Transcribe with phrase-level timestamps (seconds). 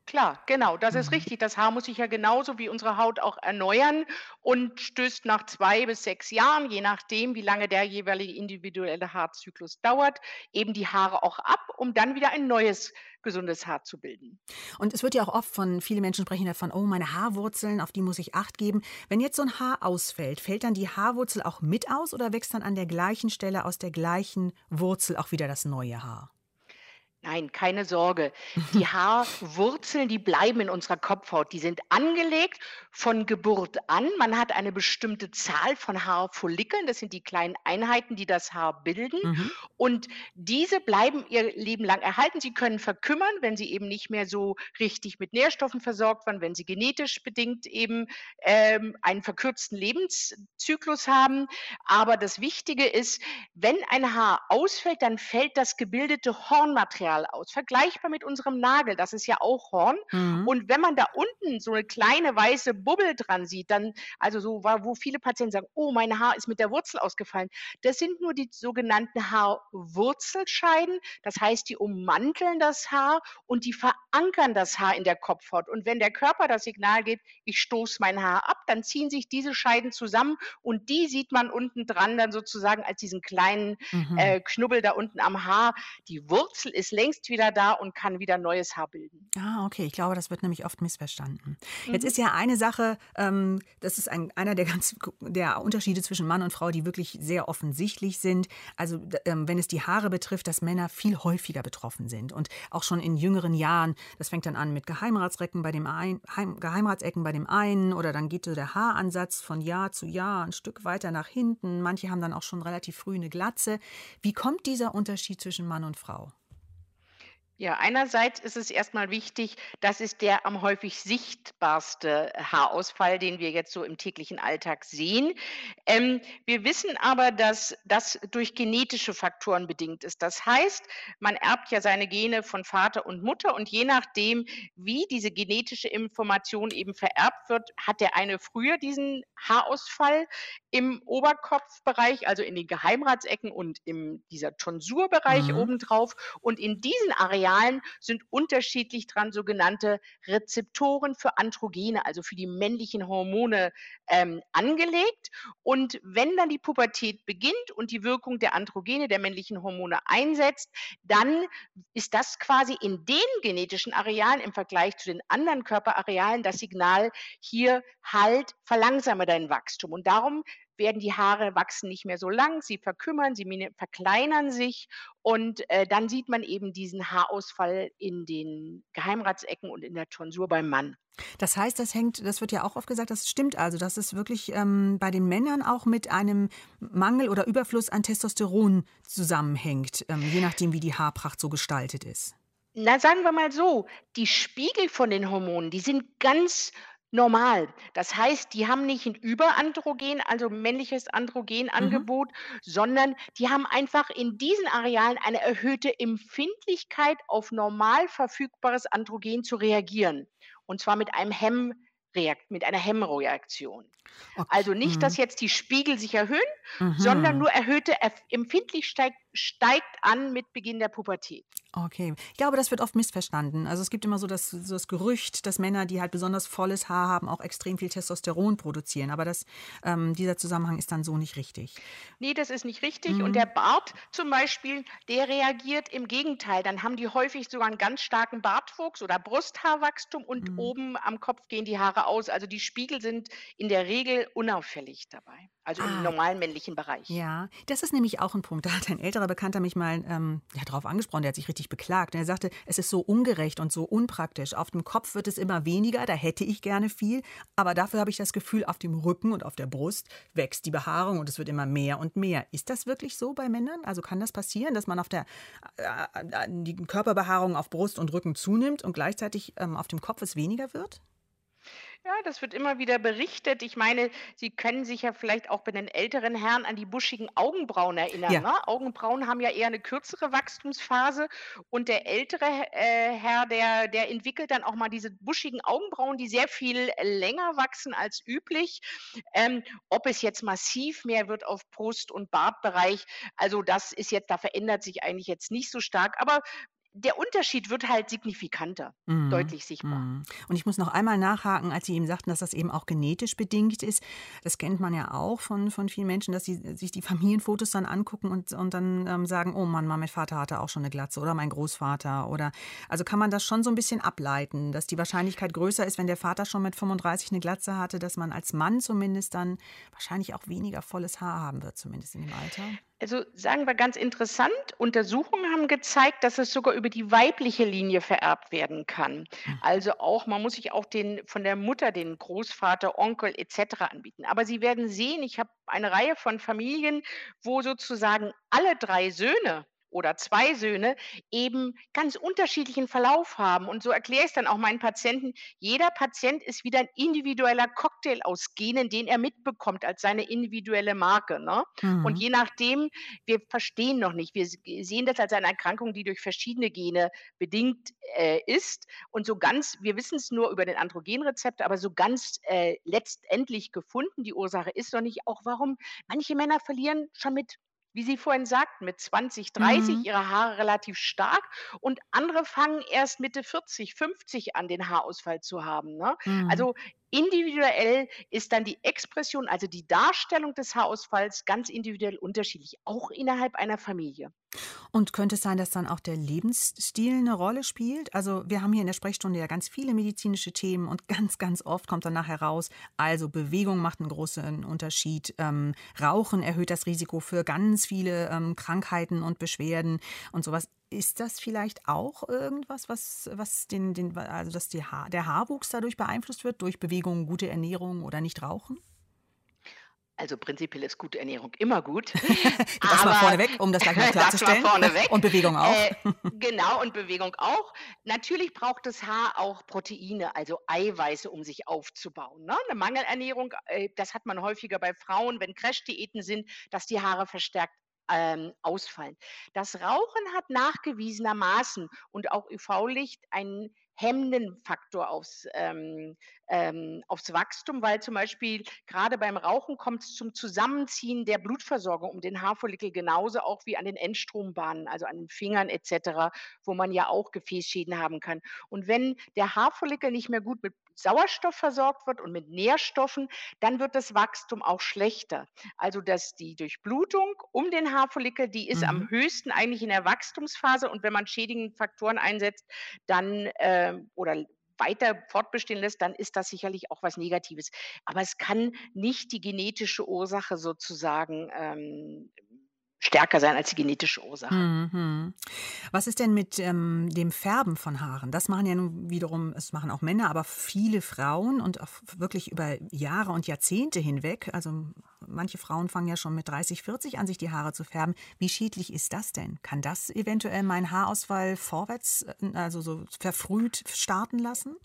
[0.06, 1.14] Klar, genau, das ist mhm.
[1.14, 1.38] richtig.
[1.38, 4.04] Das Haar muss sich ja genauso wie unsere Haut auch erneuern
[4.42, 9.80] und stößt nach zwei bis sechs Jahren, je nachdem, wie lange der jeweilige individuelle Haarzyklus
[9.80, 10.20] dauert,
[10.52, 14.38] eben die Haare auch ab, um dann wieder ein neues gesundes Haar zu bilden.
[14.78, 17.90] Und es wird ja auch oft von, viele Menschen sprechen davon, oh, meine Haarwurzeln, auf
[17.90, 18.82] die muss ich Acht geben.
[19.08, 22.52] Wenn jetzt so ein Haar ausfällt, fällt dann die Haarwurzel auch mit aus oder wächst
[22.52, 26.33] dann an der gleichen Stelle aus der gleichen Wurzel auch wieder das neue Haar?
[27.24, 28.32] Nein, keine Sorge.
[28.74, 31.52] Die Haarwurzeln, die bleiben in unserer Kopfhaut.
[31.52, 32.60] Die sind angelegt
[32.94, 34.08] von Geburt an.
[34.18, 36.86] Man hat eine bestimmte Zahl von Haarfollikeln.
[36.86, 39.20] Das sind die kleinen Einheiten, die das Haar bilden.
[39.22, 39.50] Mhm.
[39.76, 42.40] Und diese bleiben ihr Leben lang erhalten.
[42.40, 46.54] Sie können verkümmern, wenn sie eben nicht mehr so richtig mit Nährstoffen versorgt werden, wenn
[46.54, 48.06] sie genetisch bedingt eben
[48.42, 51.48] ähm, einen verkürzten Lebenszyklus haben.
[51.84, 53.20] Aber das Wichtige ist,
[53.54, 58.96] wenn ein Haar ausfällt, dann fällt das gebildete Hornmaterial Material aus, vergleichbar mit unserem Nagel,
[58.96, 59.96] das ist ja auch Horn.
[60.12, 60.46] Mhm.
[60.46, 64.62] Und wenn man da unten so eine kleine weiße Bubbel dran sieht, dann, also so,
[64.62, 67.48] wo viele Patienten sagen, oh, mein Haar ist mit der Wurzel ausgefallen,
[67.82, 70.98] das sind nur die sogenannten Haarwurzelscheiden.
[71.22, 75.68] Das heißt, die ummanteln das Haar und die verankern das Haar in der Kopfhaut.
[75.68, 79.28] Und wenn der Körper das Signal gibt, ich stoße mein Haar ab, dann ziehen sich
[79.28, 84.18] diese Scheiden zusammen und die sieht man unten dran dann sozusagen als diesen kleinen mhm.
[84.18, 85.74] äh, Knubbel da unten am Haar.
[86.08, 89.30] Die Wurzel ist längst wieder da und kann wieder neues Haar bilden.
[89.36, 89.84] Ah, okay.
[89.84, 91.56] Ich glaube, das wird nämlich oft missverstanden.
[91.86, 91.92] Mhm.
[91.92, 92.73] Jetzt ist ja eine Sache,
[93.16, 97.18] ähm, das ist ein, einer der ganz der Unterschiede zwischen Mann und Frau, die wirklich
[97.20, 98.48] sehr offensichtlich sind.
[98.76, 102.82] Also ähm, wenn es die Haare betrifft, dass Männer viel häufiger betroffen sind und auch
[102.82, 103.94] schon in jüngeren Jahren.
[104.18, 106.20] Das fängt dann an mit Geheimratsecken bei dem einen,
[106.60, 110.52] Geheimratsecken bei dem einen oder dann geht so der Haaransatz von Jahr zu Jahr ein
[110.52, 111.82] Stück weiter nach hinten.
[111.82, 113.78] Manche haben dann auch schon relativ früh eine Glatze.
[114.22, 116.32] Wie kommt dieser Unterschied zwischen Mann und Frau?
[117.56, 123.52] Ja, einerseits ist es erstmal wichtig, das ist der am häufig sichtbarste Haarausfall, den wir
[123.52, 125.34] jetzt so im täglichen Alltag sehen.
[125.86, 130.20] Ähm, wir wissen aber, dass das durch genetische Faktoren bedingt ist.
[130.20, 130.84] Das heißt,
[131.20, 135.86] man erbt ja seine Gene von Vater und Mutter und je nachdem, wie diese genetische
[135.86, 140.26] Information eben vererbt wird, hat der eine früher diesen Haarausfall
[140.72, 145.56] im Oberkopfbereich, also in den Geheimratsecken und in dieser Tonsurbereich mhm.
[145.56, 146.14] obendrauf.
[146.40, 152.46] Und in diesen Arealen Arealen sind unterschiedlich dran sogenannte Rezeptoren für Androgene, also für die
[152.46, 153.72] männlichen Hormone
[154.08, 155.30] ähm, angelegt.
[155.62, 160.70] Und wenn dann die Pubertät beginnt und die Wirkung der Androgene, der männlichen Hormone einsetzt,
[161.02, 161.46] dann
[161.92, 167.10] ist das quasi in den genetischen Arealen im Vergleich zu den anderen Körperarealen das Signal,
[167.40, 169.92] hier halt, verlangsame dein Wachstum.
[169.92, 170.44] Und darum
[170.76, 174.88] werden die Haare wachsen nicht mehr so lang, sie verkümmern, sie verkleinern sich
[175.22, 180.48] und äh, dann sieht man eben diesen Haarausfall in den Geheimratsecken und in der Tonsur
[180.48, 180.96] beim Mann.
[181.38, 184.14] Das heißt, das hängt, das wird ja auch oft gesagt, das stimmt also, dass es
[184.14, 186.48] wirklich ähm, bei den Männern auch mit einem
[186.80, 192.34] Mangel oder Überfluss an Testosteron zusammenhängt, ähm, je nachdem, wie die Haarpracht so gestaltet ist.
[192.76, 193.86] Na, sagen wir mal so,
[194.16, 196.72] die Spiegel von den Hormonen, die sind ganz
[197.14, 197.68] normal.
[197.94, 202.58] Das heißt, die haben nicht ein Überandrogen, also männliches Androgenangebot, mhm.
[202.62, 209.56] sondern die haben einfach in diesen Arealen eine erhöhte Empfindlichkeit auf normal verfügbares Androgen zu
[209.56, 210.26] reagieren.
[210.66, 211.74] Und zwar mit einem Hemm
[212.48, 213.84] mit einer Hemmreaktion.
[214.36, 214.46] Okay.
[214.48, 215.22] Also nicht, dass mhm.
[215.22, 216.38] jetzt die Spiegel sich erhöhen,
[216.78, 216.94] mhm.
[216.96, 217.96] sondern nur erhöhte
[218.30, 221.44] Empfindlichkeit steigt an mit Beginn der Pubertät.
[221.76, 222.14] Okay.
[222.30, 223.66] Ich glaube, das wird oft missverstanden.
[223.66, 226.88] Also es gibt immer so das, so das Gerücht, dass Männer, die halt besonders volles
[226.88, 229.10] Haar haben, auch extrem viel Testosteron produzieren.
[229.10, 229.44] Aber das,
[229.82, 231.74] ähm, dieser Zusammenhang ist dann so nicht richtig.
[232.20, 233.14] Nee, das ist nicht richtig.
[233.14, 233.24] Mhm.
[233.24, 236.62] Und der Bart zum Beispiel, der reagiert im Gegenteil.
[236.62, 240.58] Dann haben die häufig sogar einen ganz starken Bartwuchs oder Brusthaarwachstum und mhm.
[240.58, 242.28] oben am Kopf gehen die Haare aus.
[242.28, 245.50] Also die Spiegel sind in der Regel unauffällig dabei.
[245.64, 245.86] Also ah.
[245.86, 247.08] im normalen männlichen Bereich.
[247.08, 248.66] Ja, das ist nämlich auch ein Punkt.
[248.66, 252.14] Da hat ein älterer Bekannter mich mal ähm, darauf angesprochen, der hat sich richtig beklagt.
[252.14, 254.54] Und er sagte, es ist so ungerecht und so unpraktisch.
[254.54, 257.22] Auf dem Kopf wird es immer weniger, da hätte ich gerne viel.
[257.56, 260.70] Aber dafür habe ich das Gefühl, auf dem Rücken und auf der Brust wächst die
[260.70, 262.46] Behaarung und es wird immer mehr und mehr.
[262.52, 263.80] Ist das wirklich so bei Männern?
[263.84, 265.24] Also kann das passieren, dass man auf der
[265.76, 270.22] äh, äh die Körperbehaarung auf Brust und Rücken zunimmt und gleichzeitig ähm, auf dem Kopf
[270.22, 271.00] es weniger wird?
[272.06, 273.62] Ja, das wird immer wieder berichtet.
[273.62, 277.30] Ich meine, Sie können sich ja vielleicht auch bei den älteren Herren an die buschigen
[277.34, 278.30] Augenbrauen erinnern.
[278.30, 278.40] Ja.
[278.40, 278.68] Ne?
[278.68, 281.28] Augenbrauen haben ja eher eine kürzere Wachstumsphase
[281.70, 286.28] und der ältere äh, Herr, der, der entwickelt dann auch mal diese buschigen Augenbrauen, die
[286.28, 288.82] sehr viel länger wachsen als üblich.
[289.32, 294.28] Ähm, ob es jetzt massiv mehr wird auf Brust- und Bartbereich, also das ist jetzt,
[294.28, 296.20] da verändert sich eigentlich jetzt nicht so stark.
[296.20, 296.42] Aber
[296.96, 299.28] der Unterschied wird halt signifikanter, mhm.
[299.28, 299.98] deutlich sichtbar.
[299.98, 300.22] Mhm.
[300.48, 303.36] Und ich muss noch einmal nachhaken, als Sie eben sagten, dass das eben auch genetisch
[303.36, 304.00] bedingt ist.
[304.44, 307.84] Das kennt man ja auch von, von vielen Menschen, dass sie sich die Familienfotos dann
[307.84, 311.18] angucken und, und dann ähm, sagen, oh Mann, mein Vater hatte auch schon eine Glatze
[311.18, 312.28] oder mein Großvater.
[312.30, 312.52] Oder
[312.88, 316.06] also kann man das schon so ein bisschen ableiten, dass die Wahrscheinlichkeit größer ist, wenn
[316.06, 319.58] der Vater schon mit 35 eine Glatze hatte, dass man als Mann zumindest dann
[319.90, 322.62] wahrscheinlich auch weniger volles Haar haben wird, zumindest in dem Alter.
[323.00, 328.00] Also sagen wir ganz interessant, Untersuchungen haben gezeigt, dass es sogar über die weibliche Linie
[328.00, 329.26] vererbt werden kann.
[329.44, 329.58] Hm.
[329.60, 333.80] Also auch, man muss sich auch den von der Mutter, den Großvater, Onkel etc.
[333.80, 334.24] anbieten.
[334.24, 337.02] Aber Sie werden sehen, ich habe eine Reihe von Familien,
[337.42, 340.96] wo sozusagen alle drei Söhne oder zwei Söhne
[341.30, 343.68] eben ganz unterschiedlichen Verlauf haben.
[343.68, 345.32] Und so erkläre ich es dann auch meinen Patienten.
[345.60, 350.96] Jeder Patient ist wieder ein individueller Cocktail aus Genen, den er mitbekommt als seine individuelle
[350.96, 351.38] Marke.
[351.38, 351.62] Ne?
[351.80, 352.04] Mhm.
[352.04, 352.90] Und je nachdem,
[353.24, 354.46] wir verstehen noch nicht, wir
[354.84, 358.88] sehen das als eine Erkrankung, die durch verschiedene Gene bedingt äh, ist.
[359.12, 363.70] Und so ganz, wir wissen es nur über den Androgenrezeptor, aber so ganz äh, letztendlich
[363.70, 365.76] gefunden, die Ursache ist noch nicht auch, warum
[366.08, 367.58] manche Männer verlieren schon mit
[367.94, 370.02] wie Sie vorhin sagten, mit 20, 30 mhm.
[370.04, 371.42] ihre Haare relativ stark
[371.80, 375.96] und andere fangen erst Mitte 40, 50 an, den Haarausfall zu haben.
[375.96, 376.16] Ne?
[376.24, 376.48] Mhm.
[376.50, 376.74] Also
[377.14, 383.54] individuell ist dann die Expression, also die Darstellung des Haarausfalls ganz individuell unterschiedlich, auch innerhalb
[383.54, 384.32] einer Familie.
[384.90, 388.14] Und könnte es sein, dass dann auch der Lebensstil eine Rolle spielt?
[388.14, 391.64] Also wir haben hier in der Sprechstunde ja ganz viele medizinische Themen und ganz, ganz
[391.64, 396.86] oft kommt dann nachher raus, also Bewegung macht einen großen Unterschied, ähm, Rauchen erhöht das
[396.86, 400.00] Risiko für ganz viele ähm, Krankheiten und Beschwerden
[400.32, 400.68] und sowas.
[400.94, 405.70] Ist das vielleicht auch irgendwas, was, was den, den, also dass die Haar, der Haarwuchs
[405.70, 408.78] dadurch beeinflusst wird, durch Bewegung, gute Ernährung oder nicht rauchen?
[410.16, 412.14] Also prinzipiell ist gute Ernährung immer gut.
[412.80, 414.62] das aber, mal vorneweg, um das gleich mal klarzustellen.
[414.62, 415.10] Das mal vorneweg.
[415.10, 415.74] Und Bewegung auch.
[415.74, 415.94] Äh,
[416.34, 417.74] genau, und Bewegung auch.
[418.04, 422.44] Natürlich braucht das Haar auch Proteine, also Eiweiße, um sich aufzubauen.
[422.44, 422.56] Ne?
[422.68, 427.26] Eine Mangelernährung, äh, das hat man häufiger bei Frauen, wenn Crash-Diäten sind, dass die Haare
[427.26, 427.74] verstärkt
[428.10, 429.16] ähm, ausfallen.
[429.52, 436.16] Das Rauchen hat nachgewiesenermaßen und auch UV-Licht einen hemmenden Faktor aufs, ähm,
[436.48, 442.10] ähm, aufs Wachstum, weil zum Beispiel gerade beim Rauchen kommt es zum Zusammenziehen der Blutversorgung
[442.10, 446.34] um den Haarfollikel genauso auch wie an den Endstrombahnen, also an den Fingern etc.,
[446.64, 448.40] wo man ja auch Gefäßschäden haben kann.
[448.68, 453.28] Und wenn der Haarfollikel nicht mehr gut mit Sauerstoff versorgt wird und mit Nährstoffen,
[453.60, 455.48] dann wird das Wachstum auch schlechter.
[455.76, 458.88] Also dass die Durchblutung um den Haarfollikel, die ist mhm.
[458.88, 462.64] am höchsten eigentlich in der Wachstumsphase und wenn man schädigende Faktoren einsetzt,
[463.06, 463.83] dann äh,
[464.14, 464.44] oder
[464.78, 467.70] weiter fortbestehen lässt, dann ist das sicherlich auch was Negatives.
[468.04, 472.32] Aber es kann nicht die genetische Ursache sozusagen ähm,
[473.04, 474.54] stärker sein als die genetische Ursache.
[474.54, 475.34] Mhm.
[475.92, 478.30] Was ist denn mit ähm, dem Färben von Haaren?
[478.30, 482.50] Das machen ja nun wiederum, es machen auch Männer, aber viele Frauen und auch wirklich
[482.50, 484.48] über Jahre und Jahrzehnte hinweg.
[484.54, 484.86] Also
[485.26, 488.14] manche Frauen fangen ja schon mit 30, 40 an, sich die Haare zu färben.
[488.38, 489.58] Wie schädlich ist das denn?
[489.62, 494.76] Kann das eventuell meinen Haarausfall vorwärts, äh, also so verfrüht starten lassen?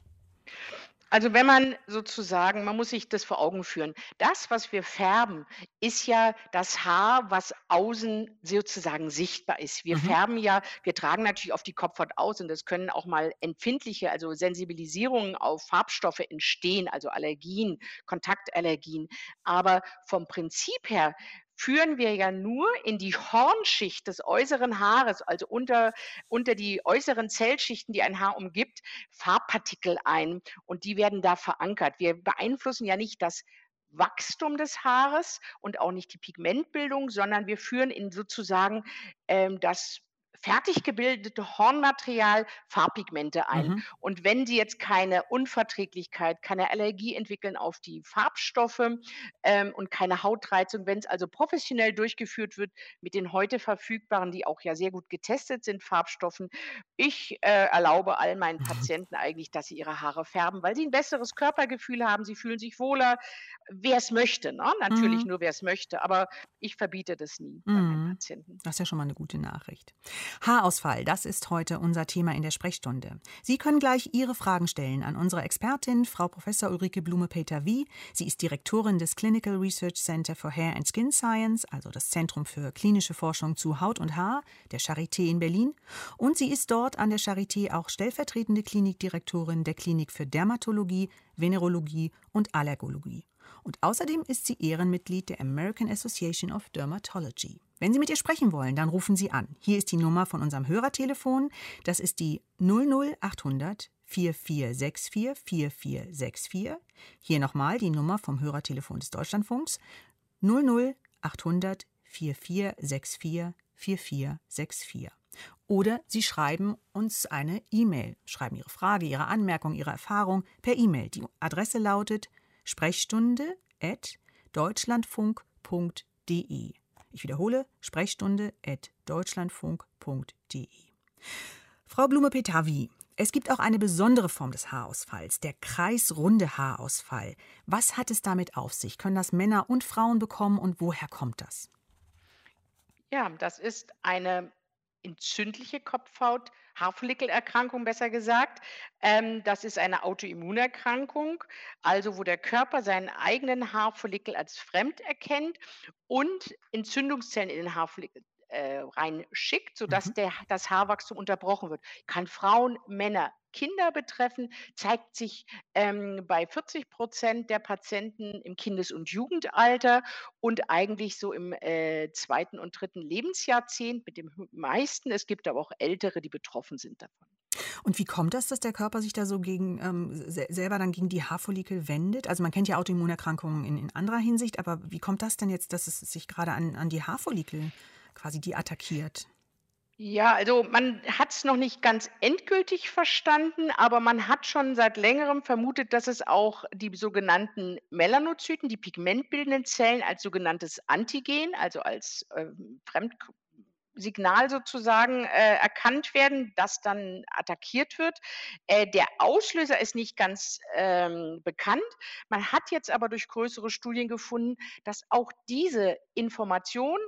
[1.11, 3.93] Also wenn man sozusagen man muss sich das vor Augen führen.
[4.19, 5.45] Das, was wir färben,
[5.79, 9.85] ist ja das Haar, was außen sozusagen sichtbar ist.
[9.85, 10.01] Wir Mhm.
[10.01, 14.11] färben ja wir tragen natürlich auf die Kopfhaut aus und es können auch mal empfindliche,
[14.11, 19.07] also Sensibilisierungen auf Farbstoffe entstehen, also Allergien, Kontaktallergien.
[19.43, 21.15] Aber vom Prinzip her
[21.59, 25.93] führen wir ja nur in die Hornschicht des äußeren Haares, also unter,
[26.29, 28.79] unter die äußeren Zellschichten, die ein Haar umgibt,
[29.11, 31.95] Farbpartikel ein und die werden da verankert.
[31.97, 33.43] Wir beeinflussen ja nicht das
[33.89, 38.83] Wachstum des Haares und auch nicht die Pigmentbildung, sondern wir führen in sozusagen
[39.27, 39.99] ähm, das
[40.41, 43.67] fertig gebildete Hornmaterial Farbpigmente ein.
[43.67, 43.83] Mhm.
[43.99, 48.89] Und wenn sie jetzt keine Unverträglichkeit, keine Allergie entwickeln auf die Farbstoffe
[49.43, 54.45] ähm, und keine Hautreizung, wenn es also professionell durchgeführt wird mit den heute verfügbaren, die
[54.45, 56.49] auch ja sehr gut getestet sind, Farbstoffen,
[56.95, 58.59] ich äh, erlaube all meinen
[58.99, 62.59] Patienten eigentlich, dass sie ihre Haare färben, weil sie ein besseres Körpergefühl haben, sie fühlen
[62.59, 63.17] sich wohler,
[63.69, 64.53] wer es möchte.
[64.53, 64.71] Ne?
[64.79, 65.29] Natürlich mhm.
[65.29, 66.27] nur, wer es möchte, aber
[66.59, 67.73] ich verbiete das nie mhm.
[67.73, 68.13] bei meinen mhm.
[68.13, 68.57] Patienten.
[68.63, 69.93] Das ist ja schon mal eine gute Nachricht.
[70.41, 73.19] Haarausfall, das ist heute unser Thema in der Sprechstunde.
[73.43, 77.87] Sie können gleich Ihre Fragen stellen an unsere Expertin, Frau Professor Ulrike Blume-Peter-Wie.
[78.13, 82.45] Sie ist Direktorin des Clinical Research Center for Hair and Skin Science, also das Zentrum
[82.45, 85.73] für klinische Forschung zu Haut und Haar der Charité in Berlin.
[86.17, 92.11] Und sie ist dort an der Charité auch stellvertretende Klinikdirektorin der Klinik für Dermatologie, Venerologie
[92.31, 93.25] und Allergologie.
[93.63, 97.59] Und außerdem ist sie Ehrenmitglied der American Association of Dermatology.
[97.79, 99.47] Wenn Sie mit ihr sprechen wollen, dann rufen Sie an.
[99.59, 101.49] Hier ist die Nummer von unserem Hörertelefon.
[101.85, 106.71] Das ist die 00800 4464 4464.
[107.19, 109.79] Hier nochmal die Nummer vom Hörertelefon des Deutschlandfunks
[110.41, 115.09] 00800 4464 4464.
[115.67, 121.09] Oder Sie schreiben uns eine E-Mail, schreiben Ihre Frage, Ihre Anmerkung, Ihre Erfahrung per E-Mail.
[121.09, 122.29] Die Adresse lautet
[122.63, 123.57] sprechstunde.
[127.11, 130.67] Ich wiederhole, sprechstunde at deutschlandfunk.de.
[131.85, 137.35] Frau Blume-Petavi, es gibt auch eine besondere Form des Haarausfalls, der kreisrunde Haarausfall.
[137.65, 138.97] Was hat es damit auf sich?
[138.97, 141.69] Können das Männer und Frauen bekommen und woher kommt das?
[143.11, 144.51] Ja, das ist eine
[145.03, 148.59] entzündliche Kopfhaut, Haarfollikelerkrankung besser gesagt.
[149.01, 151.43] Ähm, das ist eine Autoimmunerkrankung,
[151.81, 155.57] also wo der Körper seinen eigenen Haarfollikel als fremd erkennt
[156.07, 160.13] und Entzündungszellen in den Haarfollikel äh, reinschickt, sodass mhm.
[160.15, 161.81] der, das Haarwachstum unterbrochen wird.
[162.07, 168.91] Kann Frauen, Männer, Kinder betreffen, zeigt sich ähm, bei 40 Prozent der Patienten im Kindes-
[168.91, 170.03] und Jugendalter
[170.39, 175.11] und eigentlich so im äh, zweiten und dritten Lebensjahrzehnt mit dem meisten.
[175.11, 177.27] Es gibt aber auch Ältere, die betroffen sind davon.
[177.83, 181.09] Und wie kommt das, dass der Körper sich da so gegen ähm, selber dann gegen
[181.09, 182.27] die Haarfollikel wendet?
[182.27, 185.73] Also man kennt ja Autoimmunerkrankungen in, in anderer Hinsicht, aber wie kommt das denn jetzt,
[185.73, 187.71] dass es sich gerade an, an die Haarfollikel
[188.13, 189.27] quasi die attackiert?
[190.01, 194.95] Ja, also man hat es noch nicht ganz endgültig verstanden, aber man hat schon seit
[194.95, 201.81] Längerem vermutet, dass es auch die sogenannten Melanozyten, die pigmentbildenden Zellen als sogenanntes Antigen, also
[201.81, 208.19] als ähm, Fremdsignal sozusagen äh, erkannt werden, das dann attackiert wird.
[208.67, 211.83] Äh, der Auslöser ist nicht ganz ähm, bekannt.
[212.29, 216.99] Man hat jetzt aber durch größere Studien gefunden, dass auch diese Information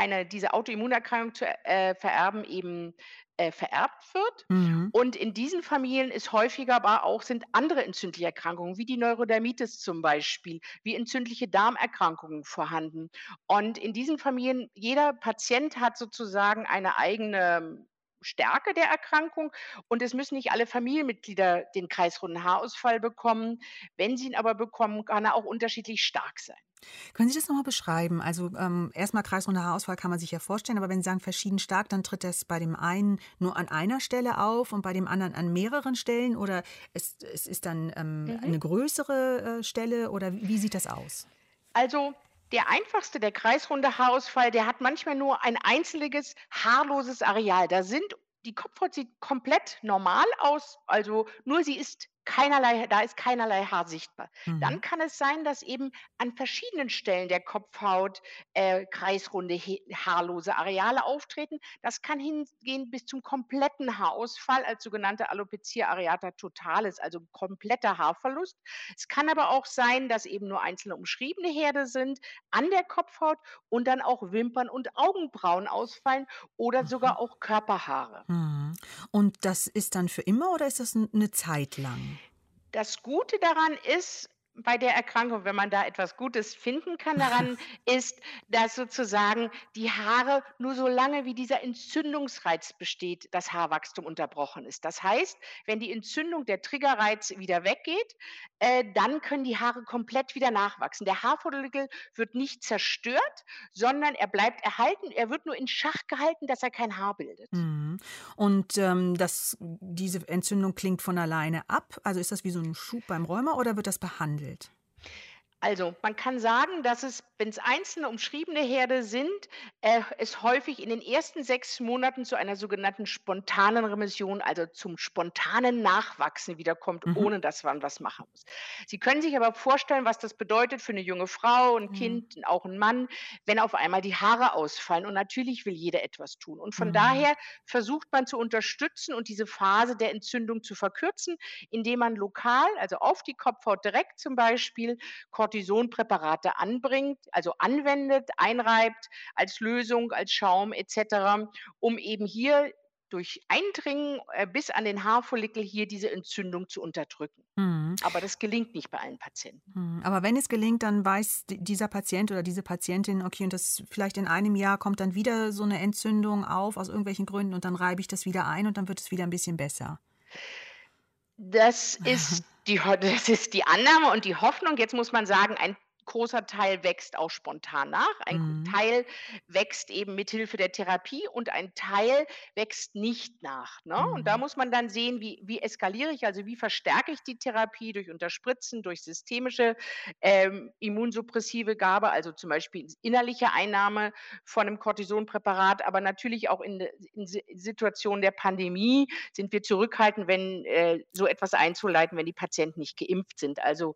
[0.00, 2.94] eine diese Autoimmunerkrankung zu äh, vererben eben
[3.36, 4.44] äh, vererbt wird.
[4.48, 4.88] Mhm.
[4.92, 9.78] Und in diesen Familien ist häufiger aber auch sind andere entzündliche Erkrankungen, wie die Neurodermitis
[9.78, 13.10] zum Beispiel, wie entzündliche Darmerkrankungen vorhanden.
[13.46, 17.86] Und in diesen Familien, jeder Patient hat sozusagen eine eigene
[18.22, 19.52] Stärke der Erkrankung
[19.88, 23.60] und es müssen nicht alle Familienmitglieder den kreisrunden Haarausfall bekommen.
[23.96, 26.56] Wenn sie ihn aber bekommen, kann er auch unterschiedlich stark sein.
[27.14, 28.20] Können Sie das nochmal beschreiben?
[28.20, 31.58] Also ähm, erstmal kreisrunder Haarausfall kann man sich ja vorstellen, aber wenn Sie sagen verschieden
[31.58, 35.06] stark, dann tritt das bei dem einen nur an einer Stelle auf und bei dem
[35.08, 38.40] anderen an mehreren Stellen oder es, es ist dann ähm, Mhm.
[38.40, 41.26] eine größere äh, Stelle oder wie, wie sieht das aus?
[41.72, 42.14] Also
[42.52, 47.68] der einfachste, der kreisrunde Haarausfall, der hat manchmal nur ein einzelnes haarloses Areal.
[47.68, 48.04] Da sind
[48.44, 53.88] die Kopfhaut sieht komplett normal aus, also nur sie ist keinerlei, da ist keinerlei Haar
[53.88, 54.30] sichtbar.
[54.60, 54.80] Dann Mhm.
[54.80, 58.22] kann es sein, dass eben an verschiedenen Stellen der Kopfhaut
[58.54, 61.58] äh, kreisrunde, haarlose Areale auftreten.
[61.82, 68.56] Das kann hingehen bis zum kompletten Haarausfall als sogenannte Alopecia areata totalis, also kompletter Haarverlust.
[68.96, 73.38] Es kann aber auch sein, dass eben nur einzelne umschriebene Herde sind an der Kopfhaut
[73.68, 76.86] und dann auch Wimpern und Augenbrauen ausfallen oder Mhm.
[76.86, 78.26] sogar auch Körperhaare.
[78.28, 78.74] Mhm.
[79.10, 82.19] Und das ist dann für immer oder ist das eine Zeit lang?
[82.72, 84.30] Das Gute daran ist,
[84.62, 89.90] bei der Erkrankung, wenn man da etwas Gutes finden kann daran, ist, dass sozusagen die
[89.90, 94.84] Haare nur so lange wie dieser Entzündungsreiz besteht, das Haarwachstum unterbrochen ist.
[94.84, 98.16] Das heißt, wenn die Entzündung, der Triggerreiz wieder weggeht,
[98.58, 101.04] äh, dann können die Haare komplett wieder nachwachsen.
[101.04, 105.10] Der Haarfollikel wird nicht zerstört, sondern er bleibt erhalten.
[105.10, 107.52] Er wird nur in Schach gehalten, dass er kein Haar bildet.
[107.52, 107.98] Mhm.
[108.36, 112.00] Und ähm, das, diese Entzündung klingt von alleine ab?
[112.04, 114.49] Also ist das wie so ein Schub beim Rheuma oder wird das behandelt?
[114.50, 114.70] Welt.
[115.62, 119.30] Also, man kann sagen, dass es, wenn es einzelne umschriebene Herde sind,
[119.82, 124.96] äh, es häufig in den ersten 6 Monaten zu einer sogenannten spontanen Remission, also zum
[124.96, 127.10] spontanen Nachwachsen wiederkommt, Mhm.
[127.12, 128.44] ohne dass man was machen muss.
[128.86, 131.90] Sie können sich aber vorstellen, was das bedeutet für eine junge Frau, ein Mhm.
[131.92, 133.08] Kind, auch ein Mann,
[133.44, 135.04] wenn auf einmal die Haare ausfallen.
[135.04, 136.58] Und natürlich will jeder etwas tun.
[136.58, 136.90] Und von Mhm.
[136.90, 137.34] daher
[137.66, 141.36] versucht man zu unterstützen und diese Phase der Entzündung zu verkürzen,
[141.68, 144.96] indem man lokal, also auf die Kopfhaut direkt zum Beispiel,
[145.50, 151.48] Cortisonpräparate anbringt, also anwendet, einreibt als Lösung, als Schaum etc.,
[151.80, 152.72] um eben hier
[153.08, 157.42] durch Eindringen äh, bis an den Haarfollikel hier diese Entzündung zu unterdrücken.
[157.56, 157.96] Mhm.
[158.04, 159.72] Aber das gelingt nicht bei allen Patienten.
[159.74, 160.02] Mhm.
[160.04, 163.82] Aber wenn es gelingt, dann weiß di- dieser Patient oder diese Patientin, okay, und das
[163.90, 167.64] vielleicht in einem Jahr kommt dann wieder so eine Entzündung auf aus irgendwelchen Gründen und
[167.64, 169.98] dann reibe ich das wieder ein und dann wird es wieder ein bisschen besser.
[171.42, 174.76] Das ist die, das ist die Annahme und die Hoffnung.
[174.76, 178.14] Jetzt muss man sagen, ein großer Teil wächst auch spontan nach.
[178.26, 178.64] Ein Mhm.
[178.64, 179.06] Teil
[179.46, 183.78] wächst eben mithilfe der Therapie und ein Teil wächst nicht nach.
[183.84, 184.02] Ne?
[184.14, 184.40] Und da Mhm.
[184.40, 188.10] muss man dann sehen, wie, wie eskaliere ich, also wie verstärke ich die Therapie durch
[188.10, 189.76] Unterspritzen, durch systemische
[190.20, 194.12] ähm, immunsuppressive Gabe, also zum Beispiel innerliche Einnahme
[194.44, 196.80] von einem Cortisonpräparat, aber natürlich auch in,
[197.14, 202.32] in Si- Situationen der Pandemie sind wir zurückhaltend, wenn äh, so etwas einzuleiten, wenn die
[202.32, 203.62] Patienten nicht geimpft sind.
[203.62, 203.94] Also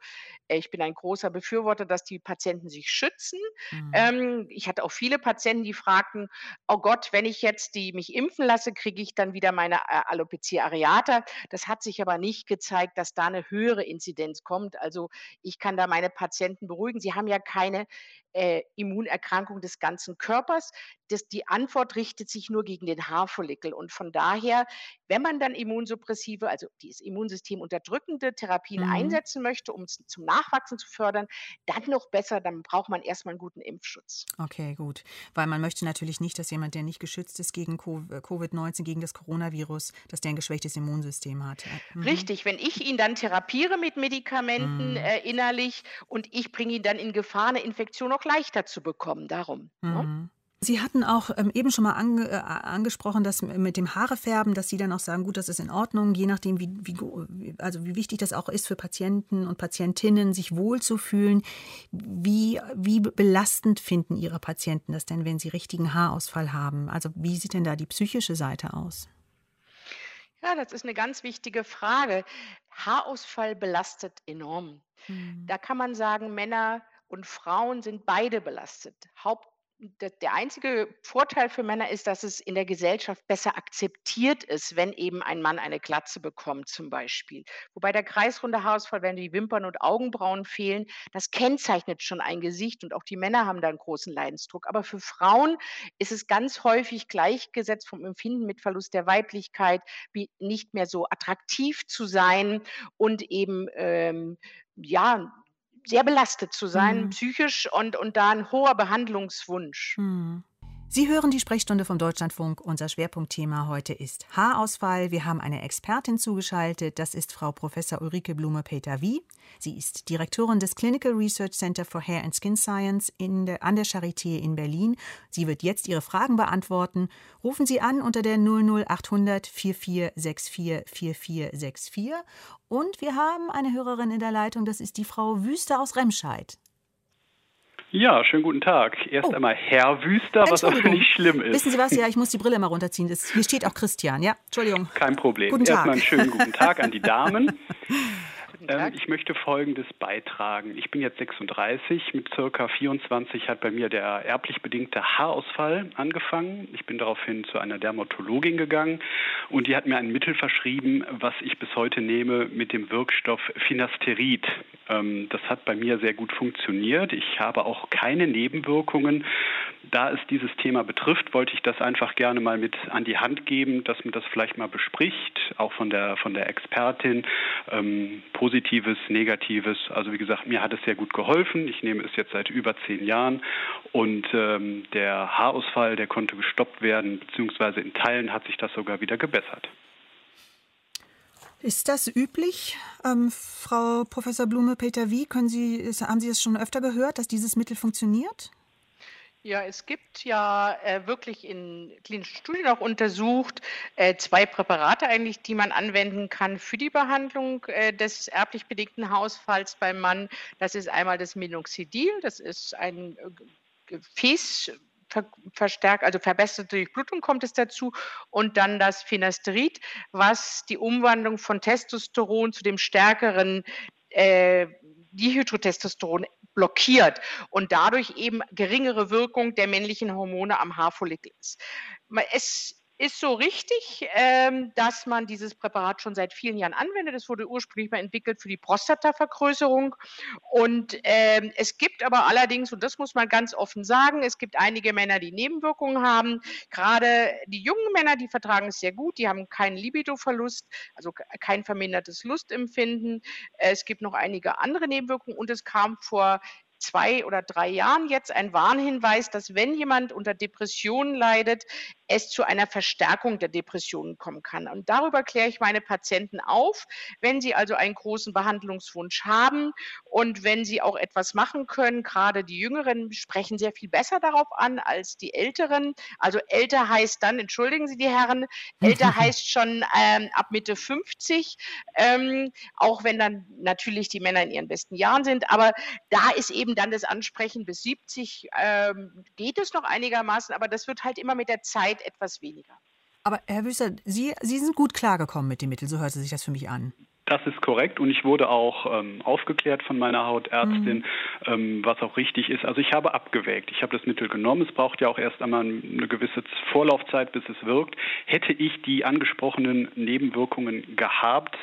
[0.49, 3.39] äh, ich bin ein großer Befürworter, dass die Patienten sich schützen.
[3.71, 3.93] Mhm.
[3.95, 6.29] Ähm, ich hatte auch viele Patienten, die fragten,
[6.69, 10.03] oh Gott, wenn ich jetzt die mich impfen lasse, kriege ich dann wieder meine äh,
[10.07, 11.25] Alopecia areata.
[11.51, 14.81] Das hat sich aber nicht gezeigt, dass da eine höhere Inzidenz kommt.
[14.81, 15.09] Also
[15.43, 17.01] ich kann da meine Patienten beruhigen.
[17.01, 17.87] Sie haben ja keine
[18.35, 20.73] äh, Immunerkrankung des ganzen Körpers.
[21.09, 23.73] Das, die Antwort richtet sich nur gegen den Haarfollikel.
[23.73, 24.67] Und von daher,
[25.09, 28.91] wenn man dann Immunsuppressive, also dieses Immunsystem unterdrückende Therapien Mhm.
[28.93, 31.27] einsetzen möchte, um es zum Nachwachsen zu fördern,
[31.67, 34.25] dann noch besser, dann braucht man erstmal einen guten Impfschutz.
[34.39, 35.05] Okay, gut.
[35.35, 39.01] Weil man möchte natürlich nicht, dass jemand, der nicht geschützt ist gegen äh, Covid-19, gegen
[39.01, 41.65] das Coronavirus, dass der ein geschwächtes Immunsystem hat.
[41.67, 42.03] Äh, mhm.
[42.03, 44.97] Richtig, wenn ich ihn dann therapiere mit Medikamenten Mhm.
[44.97, 49.29] äh, innerlich und ich bringe ihn dann in Gefahr, eine Infektion auch leichter zu bekommen.
[49.29, 49.71] Darum.
[49.83, 50.31] Ne?
[50.65, 54.69] Sie hatten auch ähm, eben schon mal ange, äh, angesprochen, dass mit dem Haarefärben, dass
[54.69, 57.95] Sie dann auch sagen, gut, das ist in Ordnung, je nachdem, wie, wie, also wie
[57.95, 61.43] wichtig das auch ist für Patienten und Patientinnen, sich wohlzufühlen.
[61.93, 66.89] Wie, wie belastend finden Ihre Patienten das denn, wenn sie richtigen Haarausfall haben?
[66.89, 69.09] Also wie sieht denn da die psychische Seite aus?
[70.43, 72.25] Ja, das ist eine ganz wichtige Frage.
[72.71, 74.83] Haarausfall belastet enorm.
[75.09, 75.47] Mhm.
[75.47, 78.97] Da kann man sagen, Männer und Frauen sind beide belastet.
[79.23, 79.49] Haupt
[80.01, 84.93] der einzige Vorteil für Männer ist, dass es in der Gesellschaft besser akzeptiert ist, wenn
[84.93, 87.45] eben ein Mann eine Glatze bekommt zum Beispiel.
[87.75, 92.85] Wobei der kreisrunde Haarausfall, wenn die Wimpern und Augenbrauen fehlen, das kennzeichnet schon ein Gesicht
[92.85, 94.67] und auch die Männer haben da einen großen Leidensdruck.
[94.69, 95.57] Aber für Frauen
[95.99, 101.07] ist es ganz häufig gleichgesetzt vom Empfinden mit Verlust der Weiblichkeit, wie nicht mehr so
[101.11, 102.63] attraktiv zu sein
[102.97, 104.39] und eben ähm,
[104.77, 105.33] ja
[105.85, 107.11] sehr belastet zu sein, mhm.
[107.11, 109.97] psychisch und, und da ein hoher Behandlungswunsch.
[109.99, 110.45] Mhm.
[110.95, 112.61] Sie hören die Sprechstunde vom Deutschlandfunk.
[112.61, 115.11] Unser Schwerpunktthema heute ist Haarausfall.
[115.11, 117.01] Wir haben eine Expertin zugeschaltet.
[117.01, 119.25] Das ist Frau Professor Ulrike Blume-Peter-Wie.
[119.59, 123.85] Sie ist Direktorin des Clinical Research Center for Hair and Skin Science der, an der
[123.85, 124.95] Charité in Berlin.
[125.31, 127.09] Sie wird jetzt Ihre Fragen beantworten.
[127.43, 132.13] Rufen Sie an unter der 00800 4464 4464.
[132.69, 134.65] Und wir haben eine Hörerin in der Leitung.
[134.65, 136.57] Das ist die Frau Wüste aus Remscheid.
[137.97, 138.97] Ja, schönen guten Tag.
[139.13, 139.35] Erst oh.
[139.35, 141.55] einmal Herr Wüster, was auch nicht schlimm ist.
[141.55, 141.93] Wissen Sie was?
[141.93, 143.07] Ja, ich muss die Brille mal runterziehen.
[143.07, 144.35] Das, hier steht auch Christian, ja?
[144.47, 144.89] Entschuldigung.
[144.95, 145.53] Kein Problem.
[145.53, 145.87] Guten Tag.
[145.87, 147.57] Erstmal einen schönen guten Tag an die Damen.
[148.69, 150.77] Ähm, ich möchte Folgendes beitragen.
[150.77, 156.69] Ich bin jetzt 36, mit circa 24 hat bei mir der erblich bedingte Haarausfall angefangen.
[156.73, 159.01] Ich bin daraufhin zu einer Dermatologin gegangen
[159.51, 163.41] und die hat mir ein Mittel verschrieben, was ich bis heute nehme mit dem Wirkstoff
[163.67, 164.47] Finasterid.
[164.89, 167.13] Ähm, das hat bei mir sehr gut funktioniert.
[167.13, 169.25] Ich habe auch keine Nebenwirkungen.
[169.91, 173.47] Da es dieses Thema betrifft, wollte ich das einfach gerne mal mit an die Hand
[173.47, 177.25] geben, dass man das vielleicht mal bespricht, auch von der, von der Expertin.
[177.71, 179.79] Ähm, Positives, Negatives.
[179.89, 181.67] Also wie gesagt, mir hat es sehr gut geholfen.
[181.67, 183.41] Ich nehme es jetzt seit über zehn Jahren
[183.93, 189.01] und ähm, der Haarausfall, der konnte gestoppt werden, beziehungsweise in Teilen hat sich das sogar
[189.01, 189.67] wieder gebessert.
[191.63, 195.09] Ist das üblich, ähm, Frau Professor Blume-Peter?
[195.09, 198.51] Wie können Sie, haben Sie es schon öfter gehört, dass dieses Mittel funktioniert?
[199.47, 203.61] Ja, es gibt ja äh, wirklich in klinischen Studien auch untersucht,
[203.97, 209.11] äh, zwei Präparate eigentlich, die man anwenden kann für die Behandlung äh, des erblich bedingten
[209.11, 210.31] Haarausfalls beim Mann.
[210.57, 213.29] Das ist einmal das Minoxidil, das ist ein äh,
[213.85, 214.73] Gefäß
[215.53, 217.93] verstärkt, also verbesserte Durchblutung kommt es dazu
[218.31, 219.79] und dann das Finasterid,
[220.13, 223.63] was die Umwandlung von Testosteron zu dem stärkeren
[224.09, 224.69] äh,
[225.15, 231.61] Dihydrotestosteron blockiert und dadurch eben geringere Wirkung der männlichen Hormone am Haarfollikel ist.
[232.33, 237.15] Es ist so richtig, ähm, dass man dieses Präparat schon seit vielen Jahren anwendet.
[237.15, 239.97] Es wurde ursprünglich mal entwickelt für die Prostatavergrößerung.
[240.51, 244.57] Und ähm, es gibt aber allerdings, und das muss man ganz offen sagen, es gibt
[244.57, 246.41] einige Männer, die Nebenwirkungen haben.
[246.71, 251.65] Gerade die jungen Männer, die vertragen es sehr gut, die haben keinen Libidoverlust, also kein
[251.65, 253.23] vermindertes Lustempfinden.
[253.59, 256.41] Es gibt noch einige andere Nebenwirkungen und es kam vor
[256.85, 261.65] zwei oder drei Jahren jetzt ein Warnhinweis, dass wenn jemand unter Depressionen leidet,
[262.07, 264.69] es zu einer Verstärkung der Depressionen kommen kann.
[264.69, 266.85] Und darüber kläre ich meine Patienten auf.
[267.21, 269.73] Wenn sie also einen großen Behandlungswunsch haben
[270.05, 274.49] und wenn sie auch etwas machen können, gerade die Jüngeren sprechen sehr viel besser darauf
[274.53, 275.95] an als die Älteren.
[276.19, 278.47] Also älter heißt dann, entschuldigen Sie die Herren,
[278.81, 281.57] älter heißt schon ähm, ab Mitte 50,
[281.97, 285.51] ähm, auch wenn dann natürlich die Männer in ihren besten Jahren sind.
[285.51, 285.73] Aber
[286.11, 290.89] da ist eben dann das Ansprechen bis 70, ähm, geht es noch einigermaßen, aber das
[290.89, 292.75] wird halt immer mit der Zeit Zeit etwas weniger.
[293.25, 296.45] Aber Herr Wüster, Sie, Sie sind gut klargekommen mit dem Mittel, so hörte sich das
[296.45, 296.93] für mich an.
[297.27, 301.05] Das ist korrekt und ich wurde auch ähm, aufgeklärt von meiner Hautärztin, mhm.
[301.47, 302.67] ähm, was auch richtig ist.
[302.67, 303.71] Also ich habe abgewägt.
[303.71, 304.61] Ich habe das Mittel genommen.
[304.69, 307.97] Es braucht ja auch erst einmal eine gewisse Vorlaufzeit, bis es wirkt.
[308.27, 311.57] Hätte ich die angesprochenen Nebenwirkungen gehabt,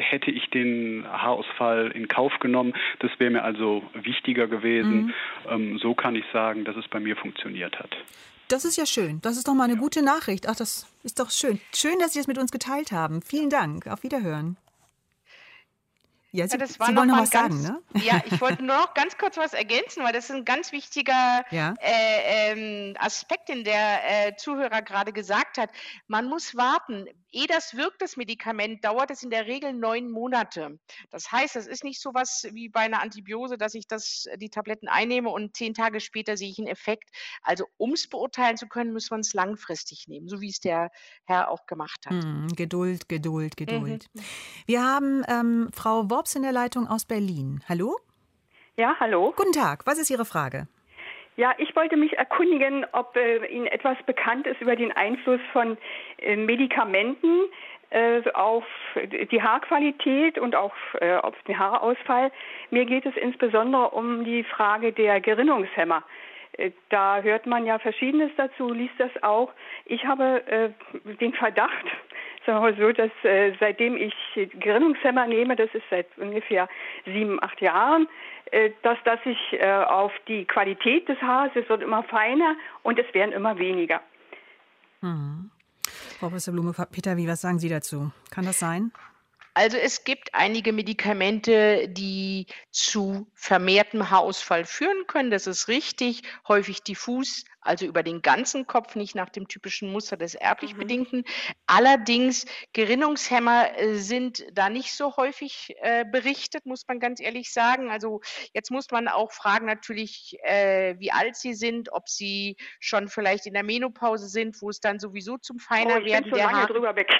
[0.00, 2.74] hätte ich den Haarausfall in Kauf genommen.
[3.00, 5.06] Das wäre mir also wichtiger gewesen.
[5.06, 5.14] Mhm.
[5.48, 7.96] Ähm, so kann ich sagen, dass es bei mir funktioniert hat.
[8.48, 9.20] Das ist ja schön.
[9.22, 10.48] Das ist doch mal eine gute Nachricht.
[10.48, 11.60] Ach, das ist doch schön.
[11.74, 13.22] Schön, dass Sie das mit uns geteilt haben.
[13.22, 13.86] Vielen Dank.
[13.86, 14.56] Auf Wiederhören.
[16.32, 18.02] Ja, Sie, Ja, das war Sie noch wollen noch mal was ganz sagen, ne?
[18.02, 21.44] ja, ich wollte nur noch ganz kurz was ergänzen, weil das ist ein ganz wichtiger
[21.50, 21.74] Ja.
[21.80, 25.70] äh, ähm, Aspekt, den der äh, Zuhörer gerade gesagt hat.
[26.06, 27.06] Man muss warten.
[27.32, 30.78] Ehe das wirkt, das Medikament, dauert es in der Regel neun Monate.
[31.10, 34.50] Das heißt, das ist nicht so was wie bei einer Antibiose, dass ich das, die
[34.50, 37.08] Tabletten einnehme und zehn Tage später sehe ich einen Effekt.
[37.42, 40.90] Also um es beurteilen zu können, muss man es langfristig nehmen, so wie es der
[41.24, 42.14] Herr auch gemacht hat.
[42.14, 43.66] Hm, Geduld, Geduld, Mhm.
[43.66, 44.06] Geduld.
[44.66, 47.62] Wir haben ähm, Frau Worps in der Leitung aus Berlin.
[47.66, 47.96] Hallo?
[48.76, 49.32] Ja, hallo.
[49.34, 50.68] Guten Tag, was ist Ihre Frage?
[51.36, 55.78] Ja, ich wollte mich erkundigen, ob äh, Ihnen etwas bekannt ist über den Einfluss von
[56.18, 57.48] äh, Medikamenten
[57.88, 58.64] äh, auf
[59.32, 62.30] die Haarqualität und auch äh, auf den Haarausfall.
[62.68, 66.04] Mir geht es insbesondere um die Frage der Gerinnungshemmer.
[66.58, 69.50] Äh, Da hört man ja Verschiedenes dazu, liest das auch.
[69.86, 70.70] Ich habe äh,
[71.16, 71.86] den Verdacht,
[72.54, 76.68] mal so, dass äh, seitdem ich Gerinnungshemmer nehme, das ist seit ungefähr
[77.04, 78.08] sieben, acht Jahren,
[78.50, 82.98] äh, dass das sich äh, auf die Qualität des Haares, es wird immer feiner und
[82.98, 84.00] es werden immer weniger.
[85.00, 85.50] Hm.
[86.18, 88.10] Frau Professor Blume, Peter, wie, was sagen Sie dazu?
[88.30, 88.92] Kann das sein?
[89.54, 95.30] Also es gibt einige Medikamente, die zu vermehrtem Haarausfall führen können.
[95.30, 100.16] Das ist richtig, häufig diffus, also über den ganzen Kopf, nicht nach dem typischen Muster
[100.16, 100.78] des erblich Mhm.
[100.78, 101.24] bedingten.
[101.66, 107.90] Allerdings Gerinnungshemmer äh, sind da nicht so häufig äh, berichtet, muss man ganz ehrlich sagen.
[107.90, 108.20] Also
[108.54, 113.46] jetzt muss man auch fragen natürlich, äh, wie alt sie sind, ob sie schon vielleicht
[113.46, 116.38] in der Menopause sind, wo es dann sowieso zum Oh, feiner ich bin werden schon
[116.38, 116.72] der lange Haare.
[116.72, 117.10] drüber weg.